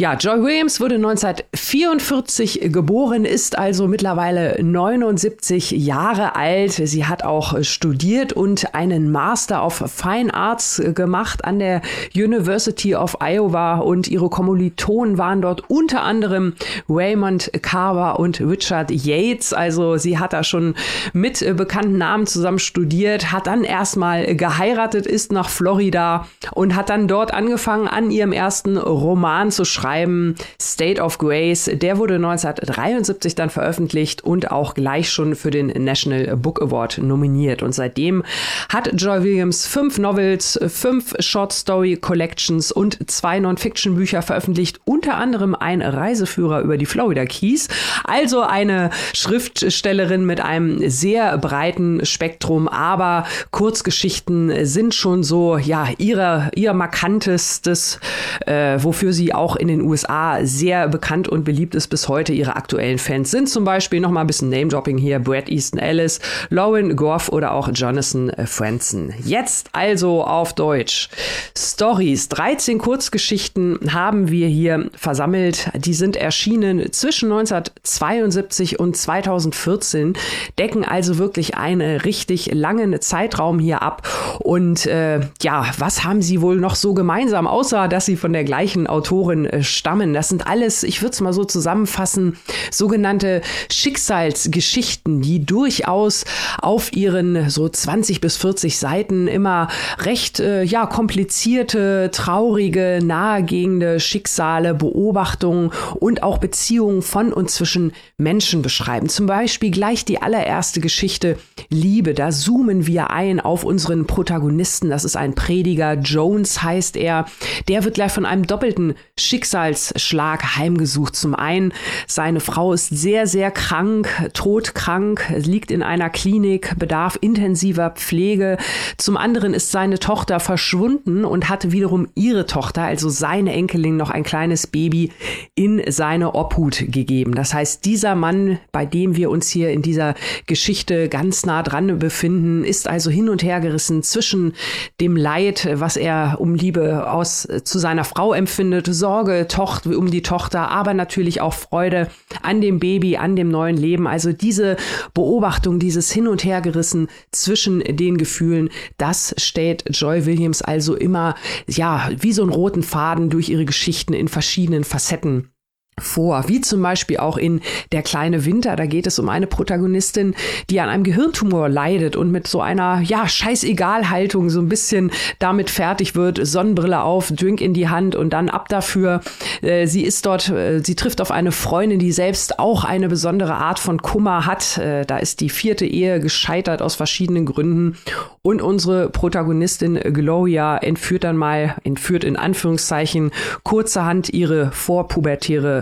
[0.00, 6.72] Ja, Joy Williams wurde 1944 geboren, ist also mittlerweile 79 Jahre alt.
[6.72, 11.82] Sie hat auch studiert und einen Master of Fine Arts gemacht an der
[12.16, 16.54] University of Iowa und ihre Kommilitonen waren dort unter anderem
[16.88, 19.52] Raymond Carver und Richard Yates.
[19.52, 20.74] Also sie hat da schon
[21.12, 27.06] mit bekannten Namen zusammen studiert, hat dann erstmal geheiratet, ist nach Florida und hat dann
[27.06, 30.36] dort angefangen, an ihrem ersten Roman zu schreiben schreiben.
[30.60, 36.36] State of Grace, der wurde 1973 dann veröffentlicht und auch gleich schon für den National
[36.36, 37.62] Book Award nominiert.
[37.62, 38.22] Und seitdem
[38.68, 45.54] hat Joy Williams fünf Novels, fünf Short Story Collections und zwei Non-Fiction-Bücher veröffentlicht, unter anderem
[45.54, 47.68] ein Reiseführer über die Florida Keys.
[48.04, 56.50] Also eine Schriftstellerin mit einem sehr breiten Spektrum, aber Kurzgeschichten sind schon so, ja, ihre,
[56.54, 57.98] ihr markantestes,
[58.46, 62.32] äh, wofür sie auch in den USA sehr bekannt und beliebt ist bis heute.
[62.32, 66.20] Ihre aktuellen Fans sind zum Beispiel noch mal ein bisschen Name-Dropping hier: Brad Easton Ellis,
[66.50, 69.14] Lauren Goff oder auch Jonathan Franzen.
[69.24, 71.08] Jetzt also auf Deutsch.
[71.56, 72.28] Stories.
[72.28, 75.70] 13 Kurzgeschichten haben wir hier versammelt.
[75.74, 80.14] Die sind erschienen zwischen 1972 und 2014,
[80.58, 84.06] decken also wirklich einen richtig langen Zeitraum hier ab.
[84.40, 88.44] Und äh, ja, was haben sie wohl noch so gemeinsam, außer dass sie von der
[88.44, 90.12] gleichen Autorin stammen.
[90.12, 92.36] Das sind alles, ich würde es mal so zusammenfassen,
[92.70, 96.24] sogenannte Schicksalsgeschichten, die durchaus
[96.60, 104.74] auf ihren so 20 bis 40 Seiten immer recht äh, ja komplizierte, traurige, nahegehende Schicksale,
[104.74, 109.08] Beobachtungen und auch Beziehungen von und zwischen Menschen beschreiben.
[109.08, 111.38] Zum Beispiel gleich die allererste Geschichte
[111.70, 112.14] Liebe.
[112.14, 114.90] Da zoomen wir ein auf unseren Protagonisten.
[114.90, 115.94] Das ist ein Prediger.
[115.94, 117.26] Jones heißt er.
[117.68, 121.14] Der wird gleich von einem doppelten Schicksal Schicksalsschlag heimgesucht.
[121.14, 121.72] Zum einen,
[122.06, 128.56] seine Frau ist sehr, sehr krank, todkrank, liegt in einer Klinik, bedarf intensiver Pflege.
[128.96, 134.10] Zum anderen ist seine Tochter verschwunden und hatte wiederum ihre Tochter, also seine Enkelin, noch
[134.10, 135.12] ein kleines Baby
[135.54, 137.34] in seine Obhut gegeben.
[137.34, 140.14] Das heißt, dieser Mann, bei dem wir uns hier in dieser
[140.46, 144.54] Geschichte ganz nah dran befinden, ist also hin und her gerissen zwischen
[145.00, 150.22] dem Leid, was er um Liebe aus zu seiner Frau empfindet, Sorge, Tochter, um die
[150.22, 152.08] Tochter, aber natürlich auch Freude
[152.42, 154.06] an dem Baby, an dem neuen Leben.
[154.06, 154.76] Also diese
[155.14, 161.34] Beobachtung, dieses Hin und Hergerissen zwischen den Gefühlen, das stellt Joy Williams also immer,
[161.68, 165.51] ja, wie so einen roten Faden durch ihre Geschichten in verschiedenen Facetten
[165.98, 167.60] vor, wie zum Beispiel auch in
[167.92, 168.76] Der kleine Winter.
[168.76, 170.34] Da geht es um eine Protagonistin,
[170.70, 175.68] die an einem Gehirntumor leidet und mit so einer, ja, scheißegal-Haltung so ein bisschen damit
[175.68, 176.44] fertig wird.
[176.46, 179.20] Sonnenbrille auf, Drink in die Hand und dann ab dafür.
[179.60, 183.54] Äh, sie ist dort, äh, sie trifft auf eine Freundin, die selbst auch eine besondere
[183.54, 184.78] Art von Kummer hat.
[184.78, 187.98] Äh, da ist die vierte Ehe gescheitert aus verschiedenen Gründen.
[188.40, 193.30] Und unsere Protagonistin Gloria entführt dann mal, entführt in Anführungszeichen
[193.62, 195.81] kurzerhand ihre vorpubertäre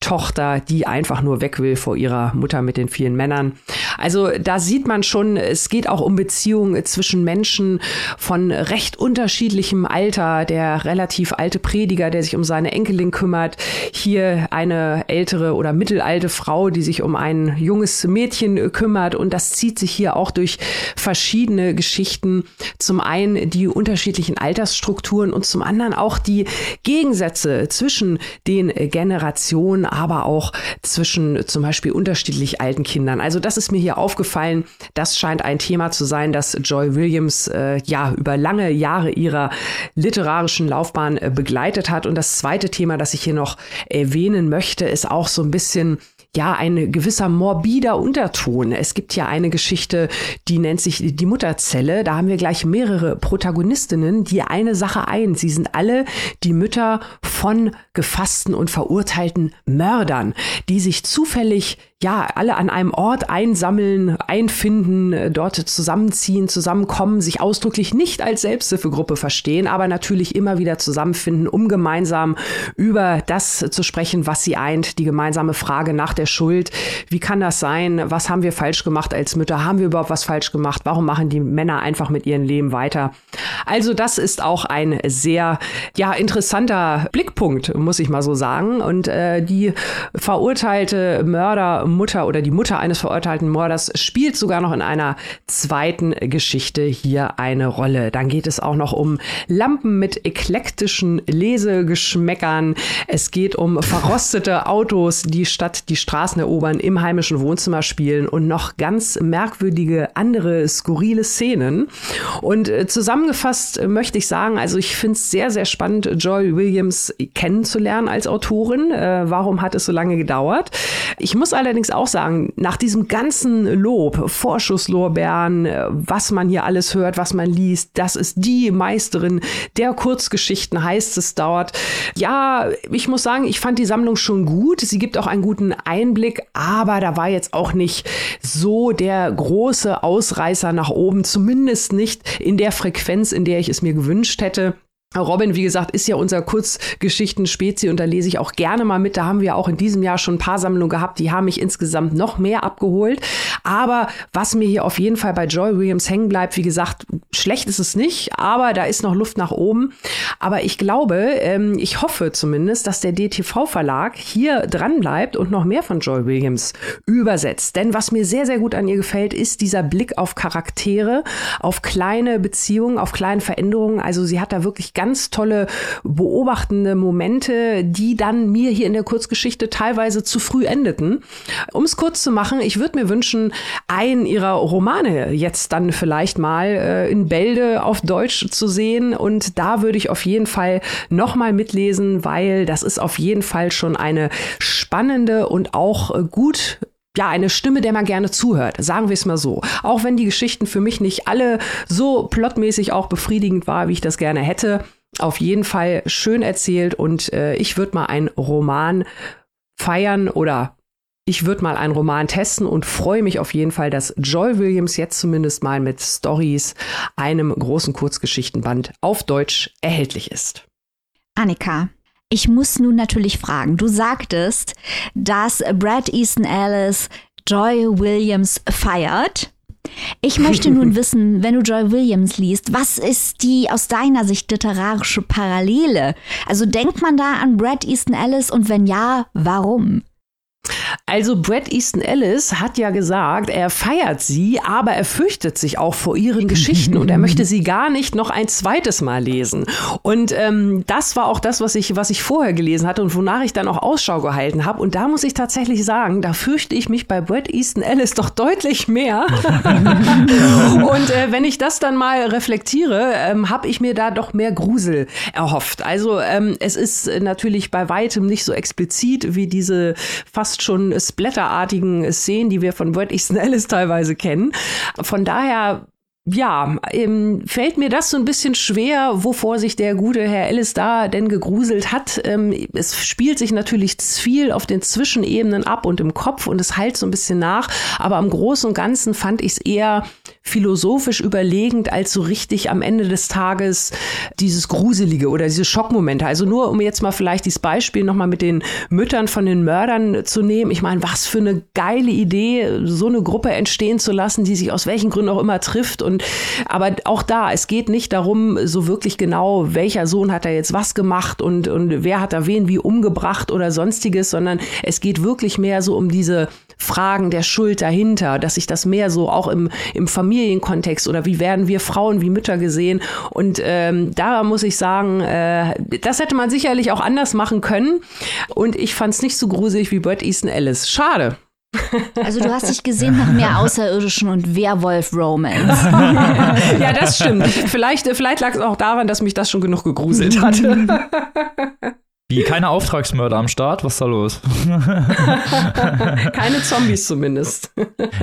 [0.00, 3.52] Tochter, die einfach nur weg will vor ihrer Mutter mit den vielen Männern.
[3.98, 7.80] Also da sieht man schon, es geht auch um Beziehungen zwischen Menschen
[8.16, 10.46] von recht unterschiedlichem Alter.
[10.46, 13.58] Der relativ alte Prediger, der sich um seine Enkelin kümmert.
[13.92, 19.14] Hier eine ältere oder mittelalte Frau, die sich um ein junges Mädchen kümmert.
[19.14, 20.58] Und das zieht sich hier auch durch
[20.96, 22.44] verschiedene Geschichten.
[22.78, 26.46] Zum einen die unterschiedlichen Altersstrukturen und zum anderen auch die
[26.84, 33.20] Gegensätze zwischen den Generationen aber auch zwischen zum Beispiel unterschiedlich alten Kindern.
[33.20, 34.64] Also das ist mir hier aufgefallen.
[34.94, 39.50] Das scheint ein Thema zu sein, das Joy Williams äh, ja über lange Jahre ihrer
[39.94, 42.06] literarischen Laufbahn äh, begleitet hat.
[42.06, 43.56] Und das zweite Thema, das ich hier noch
[43.88, 45.98] erwähnen möchte, ist auch so ein bisschen
[46.36, 48.72] ja ein gewisser morbider Unterton.
[48.72, 50.08] Es gibt ja eine Geschichte,
[50.48, 52.04] die nennt sich die Mutterzelle.
[52.04, 55.34] Da haben wir gleich mehrere Protagonistinnen, die eine Sache ein.
[55.34, 56.04] Sie sind alle
[56.44, 60.34] die Mütter von gefassten und verurteilten Mördern,
[60.68, 67.42] die sich zufällig ja, alle an einem Ort einsammeln, einfinden, äh, dort zusammenziehen, zusammenkommen, sich
[67.42, 72.36] ausdrücklich nicht als Selbsthilfegruppe verstehen, aber natürlich immer wieder zusammenfinden, um gemeinsam
[72.74, 76.70] über das zu sprechen, was sie eint, die gemeinsame Frage nach der Schuld.
[77.08, 78.00] Wie kann das sein?
[78.06, 79.62] Was haben wir falsch gemacht als Mütter?
[79.62, 80.82] Haben wir überhaupt was falsch gemacht?
[80.84, 83.12] Warum machen die Männer einfach mit ihrem Leben weiter?
[83.66, 85.58] Also das ist auch ein sehr,
[85.98, 88.80] ja, interessanter Blickpunkt, muss ich mal so sagen.
[88.80, 89.74] Und äh, die
[90.14, 95.16] verurteilte Mörder Mutter oder die Mutter eines verurteilten Morders spielt sogar noch in einer
[95.46, 98.10] zweiten Geschichte hier eine Rolle.
[98.10, 99.18] Dann geht es auch noch um
[99.48, 102.74] Lampen mit eklektischen Lesegeschmäckern.
[103.06, 108.46] Es geht um verrostete Autos, die statt die Straßen erobern im heimischen Wohnzimmer spielen und
[108.46, 111.88] noch ganz merkwürdige andere skurrile Szenen.
[112.42, 117.14] Und äh, zusammengefasst möchte ich sagen, also ich finde es sehr, sehr spannend, Joy Williams
[117.34, 118.90] kennenzulernen als Autorin.
[118.90, 120.70] Äh, warum hat es so lange gedauert?
[121.18, 126.64] Ich muss allerdings allerdings auch sagen, nach diesem ganzen Lob, Vorschusslorbeeren, äh, was man hier
[126.64, 129.40] alles hört, was man liest, das ist die Meisterin
[129.76, 131.72] der Kurzgeschichten, heißt es dort.
[132.16, 134.80] Ja, ich muss sagen, ich fand die Sammlung schon gut.
[134.80, 138.08] Sie gibt auch einen guten Einblick, aber da war jetzt auch nicht
[138.42, 143.82] so der große Ausreißer nach oben, zumindest nicht in der Frequenz, in der ich es
[143.82, 144.74] mir gewünscht hätte.
[145.18, 149.16] Robin, wie gesagt, ist ja unser Kurzgeschichten-Spezi und da lese ich auch gerne mal mit.
[149.16, 151.60] Da haben wir auch in diesem Jahr schon ein paar Sammlungen gehabt, die haben mich
[151.60, 153.20] insgesamt noch mehr abgeholt.
[153.64, 157.68] Aber was mir hier auf jeden Fall bei Joy Williams hängen bleibt, wie gesagt, schlecht
[157.68, 159.94] ist es nicht, aber da ist noch Luft nach oben.
[160.38, 165.64] Aber ich glaube, ähm, ich hoffe zumindest, dass der DTV-Verlag hier dran bleibt und noch
[165.64, 166.72] mehr von Joy Williams
[167.04, 167.74] übersetzt.
[167.74, 171.24] Denn was mir sehr, sehr gut an ihr gefällt, ist dieser Blick auf Charaktere,
[171.58, 173.98] auf kleine Beziehungen, auf kleine Veränderungen.
[173.98, 175.66] Also sie hat da wirklich ganz tolle
[176.04, 181.22] beobachtende Momente, die dann mir hier in der Kurzgeschichte teilweise zu früh endeten.
[181.72, 183.54] Um es kurz zu machen, ich würde mir wünschen,
[183.86, 189.58] einen ihrer Romane jetzt dann vielleicht mal äh, in Bälde auf Deutsch zu sehen und
[189.58, 193.96] da würde ich auf jeden Fall nochmal mitlesen, weil das ist auf jeden Fall schon
[193.96, 194.28] eine
[194.58, 196.78] spannende und auch äh, gut
[197.20, 199.60] ja, eine Stimme, der man gerne zuhört, sagen wir es mal so.
[199.82, 204.00] Auch wenn die Geschichten für mich nicht alle so plotmäßig auch befriedigend war, wie ich
[204.00, 204.84] das gerne hätte.
[205.18, 209.04] Auf jeden Fall schön erzählt und äh, ich würde mal einen Roman
[209.78, 210.78] feiern oder
[211.26, 214.96] ich würde mal einen Roman testen und freue mich auf jeden Fall, dass Joy Williams
[214.96, 216.74] jetzt zumindest mal mit Stories,
[217.16, 220.64] einem großen Kurzgeschichtenband auf Deutsch erhältlich ist.
[221.34, 221.90] Annika,
[222.30, 224.74] ich muss nun natürlich fragen, du sagtest,
[225.14, 227.08] dass Brad Easton Ellis
[227.46, 229.52] Joy Williams feiert.
[230.20, 234.50] Ich möchte nun wissen, wenn du Joy Williams liest, was ist die aus deiner Sicht
[234.50, 236.14] literarische Parallele?
[236.46, 240.02] Also denkt man da an Brad Easton Ellis und wenn ja, warum?
[241.06, 245.94] Also Brad Easton Ellis hat ja gesagt, er feiert sie, aber er fürchtet sich auch
[245.94, 249.66] vor ihren Geschichten und er möchte sie gar nicht noch ein zweites Mal lesen.
[250.02, 253.42] Und ähm, das war auch das, was ich, was ich vorher gelesen hatte und wonach
[253.42, 254.80] ich dann auch Ausschau gehalten habe.
[254.80, 258.30] Und da muss ich tatsächlich sagen, da fürchte ich mich bei Brad Easton Ellis doch
[258.30, 259.26] deutlich mehr.
[261.00, 264.52] und äh, wenn ich das dann mal reflektiere, ähm, habe ich mir da doch mehr
[264.52, 265.82] Grusel erhofft.
[265.82, 269.94] Also ähm, es ist natürlich bei weitem nicht so explizit wie diese
[270.30, 273.38] fast schon splatterartigen Szenen, die wir von Bret Easton
[273.68, 274.52] teilweise kennen.
[275.00, 275.86] Von daher
[276.32, 280.74] ja, ähm, fällt mir das so ein bisschen schwer, wovor sich der gute Herr Ellis
[280.74, 282.20] da denn gegruselt hat.
[282.24, 286.76] Ähm, es spielt sich natürlich viel auf den Zwischenebenen ab und im Kopf und es
[286.76, 287.68] halt so ein bisschen nach.
[287.98, 290.04] Aber am Großen und Ganzen fand ich es eher
[290.42, 293.92] philosophisch überlegend, als so richtig am Ende des Tages
[294.38, 296.26] dieses Gruselige oder diese Schockmomente.
[296.26, 300.24] Also nur, um jetzt mal vielleicht dieses Beispiel nochmal mit den Müttern von den Mördern
[300.24, 300.70] zu nehmen.
[300.70, 304.72] Ich meine, was für eine geile Idee, so eine Gruppe entstehen zu lassen, die sich
[304.72, 306.02] aus welchen Gründen auch immer trifft.
[306.02, 306.19] Und
[306.66, 310.72] aber auch da, es geht nicht darum, so wirklich genau, welcher Sohn hat da jetzt
[310.72, 315.22] was gemacht und, und wer hat da wen wie umgebracht oder sonstiges, sondern es geht
[315.22, 316.48] wirklich mehr so um diese
[316.80, 321.38] Fragen der Schuld dahinter, dass sich das mehr so auch im, im Familienkontext oder wie
[321.38, 323.02] werden wir Frauen wie Mütter gesehen.
[323.30, 328.00] Und ähm, da muss ich sagen, äh, das hätte man sicherlich auch anders machen können.
[328.48, 330.88] Und ich fand es nicht so gruselig wie Bert Easton Ellis.
[330.88, 331.36] Schade.
[332.22, 335.84] Also du hast dich gesehen nach mehr Außerirdischen und Werwolf-Romance.
[336.80, 337.46] ja, das stimmt.
[337.46, 341.08] Vielleicht, vielleicht lag es auch daran, dass mich das schon genug gegruselt hatte.
[342.30, 343.82] Wie, keine Auftragsmörder am Start?
[343.82, 344.40] Was ist da los?
[346.32, 347.72] keine Zombies zumindest.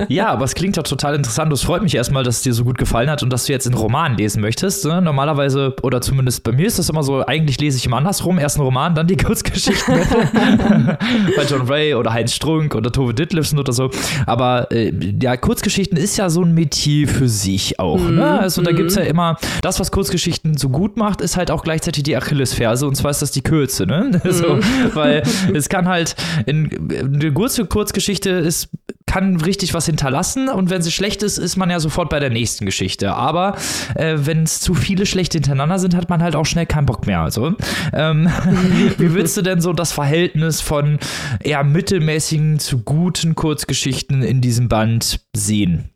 [0.08, 1.52] ja, aber es klingt ja total interessant.
[1.52, 3.66] Es freut mich erstmal, dass es dir so gut gefallen hat und dass du jetzt
[3.66, 4.86] einen Roman lesen möchtest.
[4.86, 5.02] Ne?
[5.02, 8.38] Normalerweise, oder zumindest bei mir ist das immer so, eigentlich lese ich immer andersrum.
[8.38, 9.94] Erst einen Roman, dann die Kurzgeschichten.
[11.36, 13.90] bei John Ray oder Heinz Strunk oder Tove Ditlevsen oder so.
[14.24, 14.90] Aber äh,
[15.20, 18.00] ja, Kurzgeschichten ist ja so ein Metier für sich auch.
[18.00, 18.40] Mm, ne?
[18.40, 21.62] Also da gibt es ja immer, das, was Kurzgeschichten so gut macht, ist halt auch
[21.62, 23.86] gleichzeitig die Achillesferse und zwar ist das die Kürze.
[23.86, 23.97] Ne?
[24.24, 24.62] so, mhm.
[24.94, 25.22] weil
[25.54, 28.70] es kann halt, in, eine kurze Kurzgeschichte ist,
[29.06, 32.30] kann richtig was hinterlassen und wenn sie schlecht ist, ist man ja sofort bei der
[32.30, 33.14] nächsten Geschichte.
[33.14, 33.56] Aber
[33.94, 37.06] äh, wenn es zu viele schlechte hintereinander sind, hat man halt auch schnell keinen Bock
[37.06, 37.20] mehr.
[37.20, 37.54] Also,
[37.92, 38.28] ähm,
[38.98, 40.98] wie würdest du denn so das Verhältnis von
[41.40, 45.90] eher mittelmäßigen zu guten Kurzgeschichten in diesem Band sehen?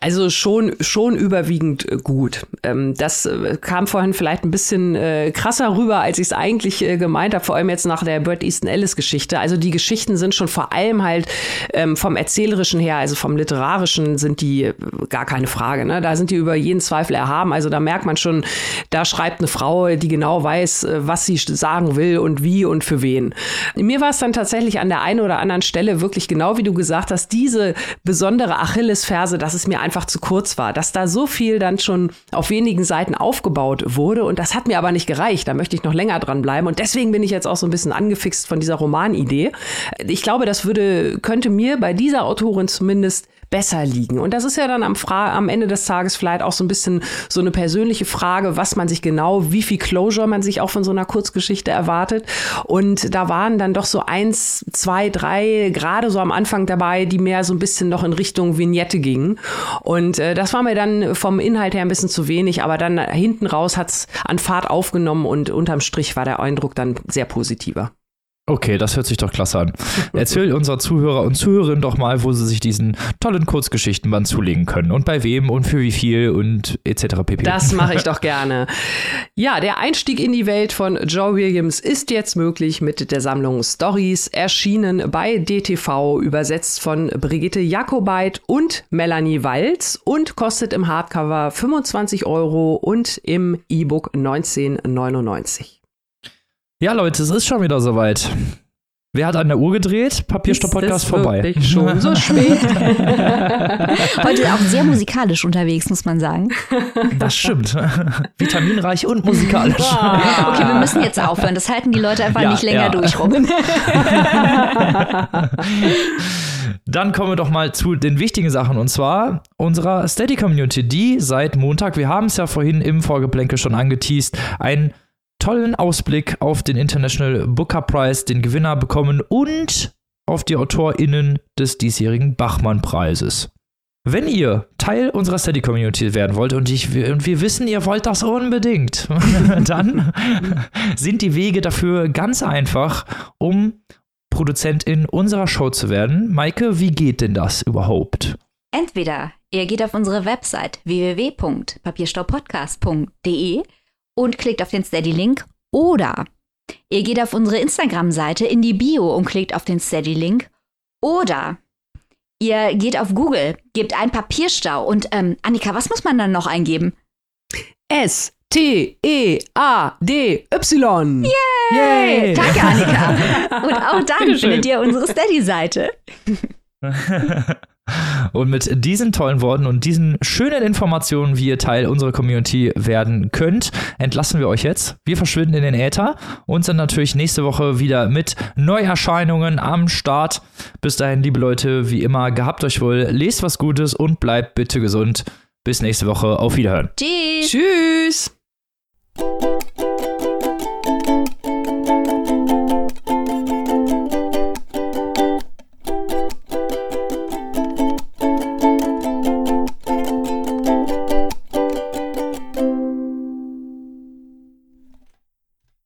[0.00, 2.46] Also schon, schon überwiegend äh, gut.
[2.62, 6.78] Ähm, das äh, kam vorhin vielleicht ein bisschen äh, krasser rüber, als ich es eigentlich
[6.78, 9.38] gemeint habe, vor allem jetzt nach der Burt Easton Ellis Geschichte.
[9.38, 11.26] Also die Geschichten sind schon vor allem halt
[11.72, 14.72] ähm, vom Erzählerischen her, also vom Literarischen sind die
[15.08, 15.84] gar keine Frage.
[15.84, 16.00] Ne?
[16.00, 17.52] Da sind die über jeden Zweifel erhaben.
[17.52, 18.44] Also da merkt man schon,
[18.90, 23.02] da schreibt eine Frau, die genau weiß, was sie sagen will und wie und für
[23.02, 23.34] wen.
[23.74, 26.72] Mir war es dann tatsächlich an der einen oder anderen Stelle wirklich genau, wie du
[26.72, 31.26] gesagt hast, diese besondere Achillesferse, dass es mir einfach zu kurz war, dass da so
[31.26, 35.48] viel dann schon auf wenigen Seiten aufgebaut wurde und das hat mir aber nicht gereicht.
[35.48, 37.70] Da möchte ich noch länger dran bleiben und deswegen bin ich jetzt auch so ein
[37.70, 39.52] bisschen angefixt von dieser Romanidee.
[40.06, 44.18] Ich glaube, das würde könnte mir bei dieser Autorin zumindest besser liegen.
[44.20, 46.68] Und das ist ja dann am, Fra am Ende des Tages vielleicht auch so ein
[46.68, 50.70] bisschen so eine persönliche Frage, was man sich genau, wie viel Closure man sich auch
[50.70, 52.24] von so einer Kurzgeschichte erwartet.
[52.64, 57.18] Und da waren dann doch so eins, zwei, drei, gerade so am Anfang dabei, die
[57.18, 59.38] mehr so ein bisschen noch in Richtung Vignette gingen.
[59.82, 62.98] Und äh, das war mir dann vom Inhalt her ein bisschen zu wenig, aber dann
[62.98, 67.90] hinten raus hat's an Fahrt aufgenommen und unterm Strich war der Eindruck dann sehr positiver.
[68.50, 69.72] Okay, das hört sich doch klasse an.
[70.12, 74.90] Erzähl unserer Zuhörer und Zuhörerinnen doch mal, wo sie sich diesen tollen Kurzgeschichtenband zulegen können
[74.90, 77.22] und bei wem und für wie viel und etc.
[77.24, 77.44] pp.
[77.44, 78.66] Das mache ich doch gerne.
[79.36, 83.62] Ja, der Einstieg in die Welt von Joe Williams ist jetzt möglich mit der Sammlung
[83.62, 91.52] Stories, erschienen bei DTV, übersetzt von Brigitte Jakobait und Melanie Walz und kostet im Hardcover
[91.52, 95.79] 25 Euro und im E-Book 1999.
[96.82, 98.30] Ja, Leute, es ist schon wieder soweit.
[99.12, 100.26] Wer hat an der Uhr gedreht?
[100.26, 101.54] Papierstopp-Podcast vorbei.
[101.60, 102.58] schon so spät.
[104.24, 106.48] Heute auch sehr musikalisch unterwegs, muss man sagen.
[107.18, 107.76] Das stimmt.
[108.38, 109.76] Vitaminreich und musikalisch.
[109.78, 111.54] Okay, wir müssen jetzt aufhören.
[111.54, 112.88] Das halten die Leute einfach ja, nicht länger ja.
[112.88, 113.46] durch, Robin.
[116.86, 121.20] Dann kommen wir doch mal zu den wichtigen Sachen und zwar unserer Steady Community, die
[121.20, 124.94] seit Montag, wir haben es ja vorhin im Vorgeplänkel schon angeteased, ein
[125.40, 129.92] tollen Ausblick auf den International Booker Prize, den Gewinner bekommen und
[130.26, 133.50] auf die AutorInnen des diesjährigen Bachmann-Preises.
[134.04, 138.06] Wenn ihr Teil unserer Steady Community werden wollt und, ich, und wir wissen, ihr wollt
[138.06, 139.08] das unbedingt,
[139.64, 140.14] dann
[140.96, 143.04] sind die Wege dafür ganz einfach,
[143.38, 143.82] um
[144.30, 146.32] Produzentin unserer Show zu werden.
[146.32, 148.38] Maike, wie geht denn das überhaupt?
[148.72, 153.64] Entweder ihr geht auf unsere Website www.papierstaupodcast.de
[154.20, 156.26] und klickt auf den Steady-Link oder
[156.90, 160.50] ihr geht auf unsere Instagram-Seite in die Bio und klickt auf den Steady-Link
[161.02, 161.56] oder
[162.40, 166.46] ihr geht auf Google, gebt ein Papierstau und ähm, Annika, was muss man dann noch
[166.46, 166.92] eingeben?
[167.88, 171.24] S T E A D Y.
[171.24, 171.32] Yay!
[171.70, 172.34] Yay.
[172.34, 173.10] Danke Annika.
[173.62, 175.92] Und auch dann findet ihr unsere Steady-Seite.
[178.32, 183.32] Und mit diesen tollen Worten und diesen schönen Informationen, wie ihr Teil unserer Community werden
[183.32, 184.96] könnt, entlassen wir euch jetzt.
[185.04, 186.16] Wir verschwinden in den Äther
[186.46, 190.42] und sind natürlich nächste Woche wieder mit Neuerscheinungen am Start.
[190.80, 194.80] Bis dahin, liebe Leute, wie immer, gehabt euch wohl, lest was Gutes und bleibt bitte
[194.80, 195.24] gesund.
[195.64, 196.38] Bis nächste Woche.
[196.38, 196.90] Auf Wiederhören.
[196.96, 197.50] Tschüss.
[197.50, 198.36] Tschüss.